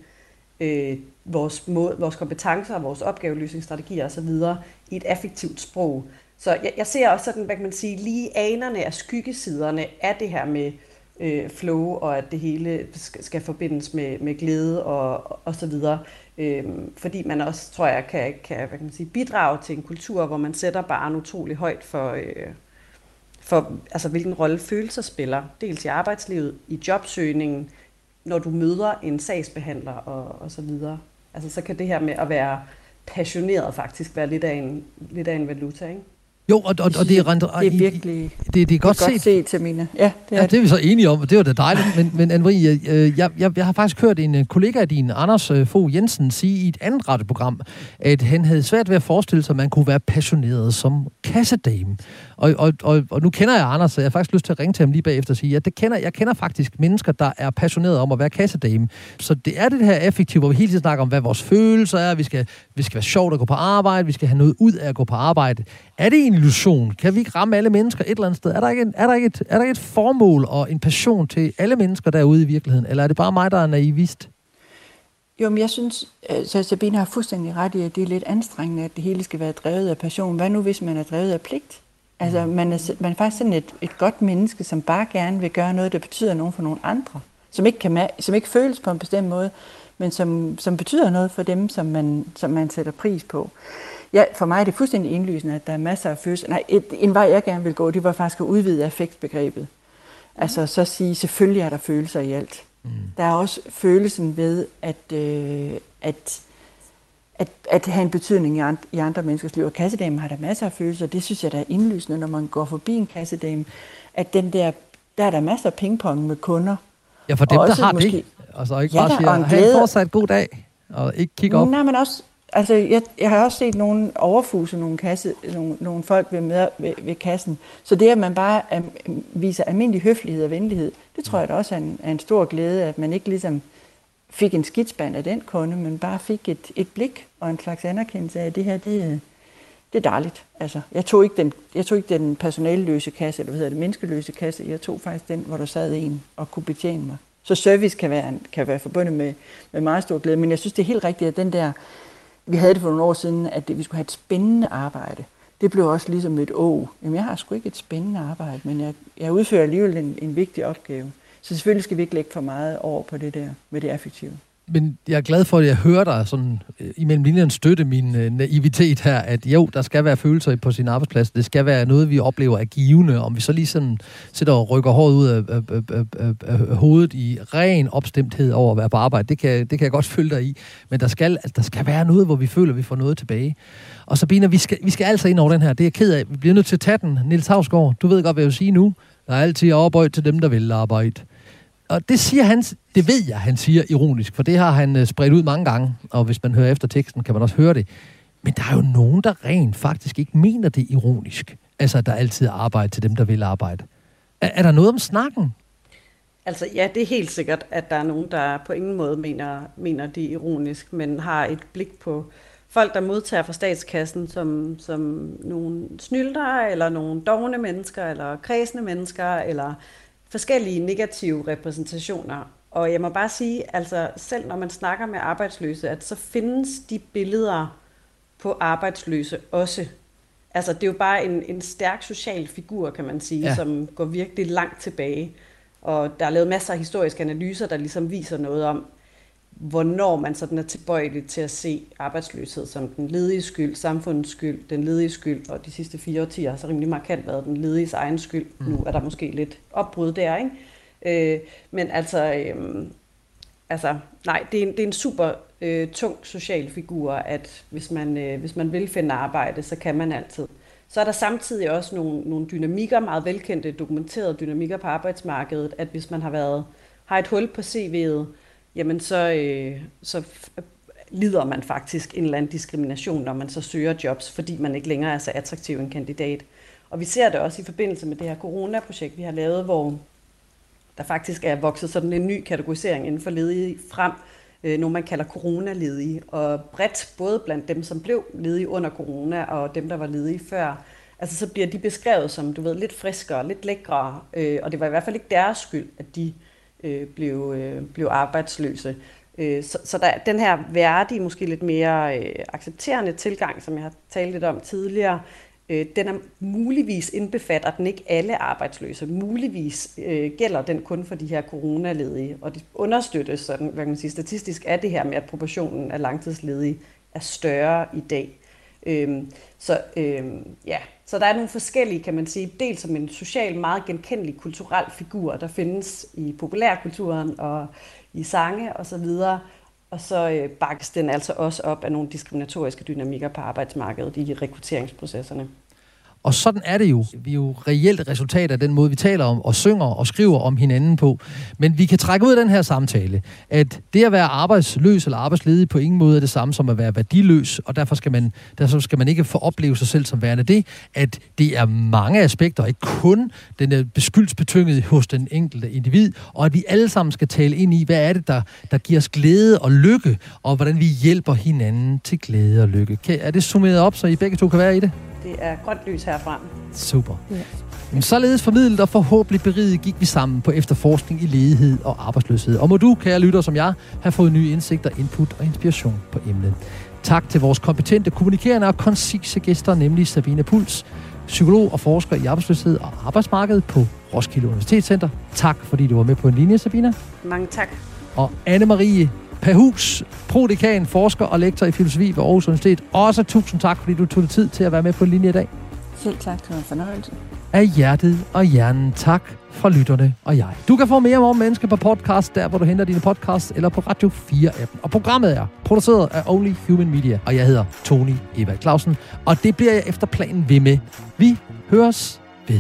[0.60, 4.30] øh, vores, måde, vores kompetencer, vores opgaveløsningsstrategier osv.
[4.89, 6.06] i et effektivt sprog.
[6.38, 10.16] Så jeg, jeg ser også sådan, hvad kan man sige, lige anerne af skyggesiderne af
[10.20, 10.72] det her med
[11.20, 15.68] øh, flow, og at det hele skal, skal forbindes med, med glæde og, og så
[15.68, 15.99] videre.
[16.38, 16.64] Øh,
[16.97, 20.26] fordi man også, tror jeg, kan, kan, hvad kan man sige, bidrage til en kultur,
[20.26, 22.47] hvor man sætter barn utrolig højt for, øh,
[23.52, 25.43] for altså, hvilken rolle følelser spiller.
[25.62, 27.70] Dels i arbejdslivet, i jobsøgningen,
[28.24, 30.99] når du møder en sagsbehandler og, og så videre.
[31.34, 32.62] Altså, så kan det her med at være
[33.06, 36.02] passioneret faktisk være lidt af en, lidt af en valuta, ikke?
[36.50, 37.42] Jo, og, og, og det er rent...
[37.42, 39.50] Det er virkelig det, det er godt, det er godt set.
[39.50, 39.88] set, mine.
[39.98, 41.88] Ja, det er, ja, det er vi så enige om, og det var da dejligt.
[41.96, 45.68] Men, men Anne-Marie, jeg, jeg, jeg har faktisk hørt en kollega af din, Anders øh,
[45.68, 47.62] Fogh Jensen, sige i et andet radioprogram,
[48.00, 51.98] at han havde svært ved at forestille sig, at man kunne være passioneret som kassedame.
[52.38, 54.60] Og, og, og, og nu kender jeg Anders, så jeg har faktisk lyst til at
[54.60, 57.32] ringe til ham lige bagefter og sige, at det kender, jeg kender faktisk mennesker, der
[57.38, 58.88] er passionerede om at være kassedame.
[59.20, 61.98] Så det er det her effektivt, hvor vi hele tiden snakker om, hvad vores følelser
[61.98, 64.56] er, vi skal, vi skal være sjovt at gå på arbejde, vi skal have noget
[64.60, 65.64] ud af at gå på arbejde.
[65.98, 66.92] Er det en illusion?
[66.92, 68.52] Kan vi ikke ramme alle mennesker et eller andet sted?
[68.52, 70.80] Er der ikke, en, er der ikke, et, er der ikke et formål og en
[70.80, 72.86] passion til alle mennesker derude i virkeligheden?
[72.89, 74.30] Eller er det bare mig, der er naivist?
[75.39, 76.08] Jo, men jeg synes,
[76.46, 79.39] så Sabine har fuldstændig ret i, at det er lidt anstrengende, at det hele skal
[79.39, 80.36] være drevet af passion.
[80.36, 81.82] Hvad nu, hvis man er drevet af pligt?
[82.20, 82.52] Altså, mm.
[82.52, 85.74] man er, man er faktisk sådan et, et godt menneske, som bare gerne vil gøre
[85.74, 87.20] noget, der betyder noget for nogle andre.
[87.52, 89.50] Som ikke, kan, som ikke føles på en bestemt måde,
[89.98, 93.50] men som, som betyder noget for dem, som man, som man sætter pris på.
[94.14, 96.47] Ja, for mig er det fuldstændig indlysende, at der er masser af følelser.
[96.47, 99.68] Nej, et, en vej, jeg gerne vil gå, det var faktisk at udvide affektbegrebet.
[100.36, 102.64] Altså så sige, selvfølgelig er der følelser i alt.
[102.84, 102.89] Mm.
[103.18, 106.41] Der er også følelsen ved, at, øh, at,
[107.36, 109.66] at, at have en betydning i andre, i andre menneskers liv.
[109.66, 111.05] Og kassedamen har der masser af følelser.
[111.05, 113.66] Det synes jeg, der er indlysende, når man går forbi en kassedame.
[114.14, 114.72] At den der,
[115.18, 116.76] der er der masser af pingpong med kunder.
[117.30, 118.26] Ja, for dem, der har måske, det.
[118.55, 121.68] Altså ikke ja, bare siger, have en fortsat god dag, og ikke kigge op.
[121.68, 122.24] Nej, men også
[122.54, 126.68] Altså, jeg, jeg har også set nogen overfuse nogle, kasse, nogle, nogle folk ved, med,
[126.78, 127.60] ved, ved kassen.
[127.84, 128.91] Så det, at man bare am,
[129.34, 132.45] viser almindelig høflighed og venlighed, det tror jeg da også er en, er en stor
[132.45, 133.62] glæde, at man ikke ligesom
[134.30, 137.86] fik en skidsband af den kunde, men bare fik et, et blik og en slags
[137.86, 139.20] anerkendelse af, at det her, det,
[139.93, 140.45] det er dejligt.
[140.60, 143.80] Altså, jeg tog ikke den, jeg tog ikke den personalløse kasse, eller hvad hedder det,
[143.80, 144.66] menneskeløse kasse.
[144.68, 147.18] Jeg tog faktisk den, hvor der sad en og kunne betjene mig.
[147.43, 149.34] Så service kan være, kan være forbundet med,
[149.72, 151.72] med meget stor glæde, men jeg synes, det er helt rigtigt, at den der
[152.46, 155.24] vi havde det for nogle år siden, at vi skulle have et spændende arbejde.
[155.62, 156.89] Det blev også ligesom et å.
[157.04, 160.36] Jamen, jeg har sgu ikke et spændende arbejde, men jeg, jeg udfører alligevel en, en
[160.36, 161.12] vigtig opgave.
[161.42, 164.32] Så selvfølgelig skal vi ikke lægge for meget over på det der med det affektive
[164.74, 168.15] men jeg er glad for, at jeg hører dig sådan, øh, imellem linjerne støtte min
[168.15, 171.32] øh, naivitet her, at jo, der skal være følelser på sin arbejdsplads.
[171.32, 173.22] Det skal være noget, vi oplever er givende.
[173.24, 173.97] Om vi så lige sådan
[174.34, 178.72] sidder og rykker håret ud af, af, af, af, af hovedet i ren opstemthed over
[178.72, 180.57] at være på arbejde, det kan, det kan jeg godt følge dig i.
[180.89, 183.17] Men der skal, altså, der skal være noget, hvor vi føler, at vi får noget
[183.17, 183.55] tilbage.
[184.05, 185.74] Og Sabina, vi skal, vi skal altså ind over den her.
[185.74, 186.24] Det er jeg ked af.
[186.30, 187.19] Vi bliver nødt til at tage den.
[187.26, 188.93] Nils Havsgaard, du ved godt, hvad jeg vil sige nu.
[189.28, 191.22] Der er altid arbejde til dem, der vil arbejde
[191.92, 192.62] og det siger han,
[192.96, 195.96] det ved jeg, han siger ironisk, for det har han øh, spredt ud mange gange,
[196.10, 197.88] og hvis man hører efter teksten, kan man også høre det.
[198.44, 201.58] Men der er jo nogen, der rent faktisk ikke mener det ironisk.
[201.80, 203.84] Altså, at der altid er arbejde til dem, der vil arbejde.
[204.42, 205.54] Er, er der noget om snakken?
[206.46, 209.62] Altså ja, det er helt sikkert, at der er nogen, der på ingen måde mener,
[209.78, 212.32] mener det ironisk, men har et blik på
[212.70, 218.84] folk, der modtager fra statskassen som, som nogle snylder, eller nogle dogne mennesker, eller kredsende
[218.84, 219.74] mennesker, eller
[220.32, 222.52] forskellige negative repræsentationer.
[222.72, 226.70] Og jeg må bare sige, altså selv når man snakker med arbejdsløse, at så findes
[226.90, 227.78] de billeder
[228.40, 229.86] på arbejdsløse også.
[230.54, 233.56] Altså det er jo bare en, en stærk social figur, kan man sige, ja.
[233.56, 235.36] som går virkelig langt tilbage.
[235.82, 238.86] Og der er lavet masser af historiske analyser, der ligesom viser noget om,
[239.62, 244.59] hvornår man sådan er tilbøjelig til at se arbejdsløshed som den ledige skyld, samfundets skyld,
[244.70, 247.93] den ledige skyld, og de sidste fire årtier har så rimelig markant været den lediges
[247.93, 248.45] egen skyld.
[248.59, 248.66] Mm.
[248.66, 251.34] Nu er der måske lidt opbrud der, ikke?
[251.36, 251.39] Øh,
[251.72, 252.86] men altså, øh,
[253.70, 255.32] altså, nej, det er en, det er en super
[255.62, 259.95] øh, tung social figur, at hvis man, øh, hvis man vil finde arbejde, så kan
[259.95, 260.47] man altid.
[260.88, 265.88] Så er der samtidig også nogle, nogle dynamikker, meget velkendte, dokumenterede dynamikker på arbejdsmarkedet, at
[265.88, 266.66] hvis man har været
[267.05, 268.26] har et hul på CV'et,
[268.76, 270.17] jamen så, øh, så
[270.57, 270.63] øh,
[271.09, 274.88] lider man faktisk en eller anden diskrimination, når man så søger jobs, fordi man ikke
[274.88, 276.45] længere er så attraktiv en kandidat.
[276.89, 279.99] Og vi ser det også i forbindelse med det her coronaprojekt, vi har lavet, hvor
[280.97, 284.11] der faktisk er vokset sådan en ny kategorisering inden for ledige frem,
[284.63, 289.43] øh, nogle man kalder coronaledige, og bredt både blandt dem, som blev ledige under corona,
[289.43, 290.84] og dem, der var ledige før.
[291.19, 294.80] Altså så bliver de beskrevet som, du ved, lidt friskere, lidt lækre, øh, og det
[294.80, 296.51] var i hvert fald ikke deres skyld, at de øh,
[296.84, 298.96] Øh, blev, øh, blev arbejdsløse.
[299.38, 303.84] Øh, så, så der, den her værdige, måske lidt mere øh, accepterende tilgang, som jeg
[303.84, 305.22] har talt lidt om tidligere,
[305.70, 309.06] øh, den er muligvis indbefatter den ikke alle arbejdsløse.
[309.06, 313.88] Muligvis øh, gælder den kun for de her coronaledige, og det understøttes sådan, hvad kan
[313.88, 316.80] man sige, statistisk af det her med, at proportionen af langtidsledige
[317.14, 318.41] er større i dag.
[318.86, 323.10] Øhm, så øhm, ja, så der er nogle forskellige, kan man sige, dels som en
[323.10, 327.68] social, meget genkendelig kulturel figur, der findes i populærkulturen og
[328.14, 329.40] i sange og så videre,
[329.90, 334.34] og så øh, bakkes den altså også op af nogle diskriminatoriske dynamikker på arbejdsmarkedet i
[334.34, 335.50] rekrutteringsprocesserne.
[336.24, 337.05] Og sådan er det jo.
[337.24, 340.39] Vi er jo reelt resultat af den måde, vi taler om og synger og skriver
[340.39, 341.19] om hinanden på.
[341.57, 345.17] Men vi kan trække ud af den her samtale, at det at være arbejdsløs eller
[345.17, 348.34] arbejdsledig på ingen måde er det samme som at være værdiløs, og derfor skal man,
[348.57, 352.22] derfor skal man ikke få opleve sig selv som værende det, at det er mange
[352.22, 357.11] aspekter, ikke kun den er beskyldsbetynget hos den enkelte individ, og at vi alle sammen
[357.11, 358.41] skal tale ind i, hvad er det, der,
[358.72, 362.97] der giver os glæde og lykke, og hvordan vi hjælper hinanden til glæde og lykke.
[363.22, 364.91] Er det summeret op, så I begge to kan være i det?
[365.24, 366.39] Det er grønt lys herfra.
[366.74, 367.15] Super.
[367.32, 368.01] Ja.
[368.01, 372.57] Således formidlet og forhåbentlig beriget gik vi sammen på efterforskning i ledighed og arbejdsløshed.
[372.57, 376.19] Og må du, kære lytter som jeg, have fået nye indsigter, input og inspiration på
[376.30, 376.53] emnet.
[377.03, 380.86] Tak til vores kompetente kommunikerende og koncise gæster, nemlig Sabine Puls,
[381.28, 385.09] psykolog og forsker i arbejdsløshed og arbejdsmarked på Roskilde Universitetscenter.
[385.36, 386.93] Tak, fordi du var med på en linje, Sabina.
[387.24, 387.69] Mange tak.
[388.15, 389.07] Og Anne-Marie
[389.42, 392.84] Pahus, prodekan, forsker og lektor i filosofi ved Aarhus Universitet.
[392.94, 395.32] Også tusind tak, fordi du tog dig tid til at være med på linje i
[395.32, 395.48] dag.
[395.98, 397.12] Selv tak, det var en fornøjelse.
[397.54, 400.48] Af hjertet og hjernen tak fra lytterne og jeg.
[400.68, 403.70] Du kan få mere om mennesker på podcast, der hvor du henter dine podcasts, eller
[403.70, 404.80] på Radio 4-appen.
[404.82, 408.98] Og programmet er produceret af Only Human Media, og jeg hedder Tony Eva Clausen.
[409.26, 410.78] Og det bliver jeg efter planen ved med.
[411.18, 411.38] Vi
[411.70, 412.60] høres ved.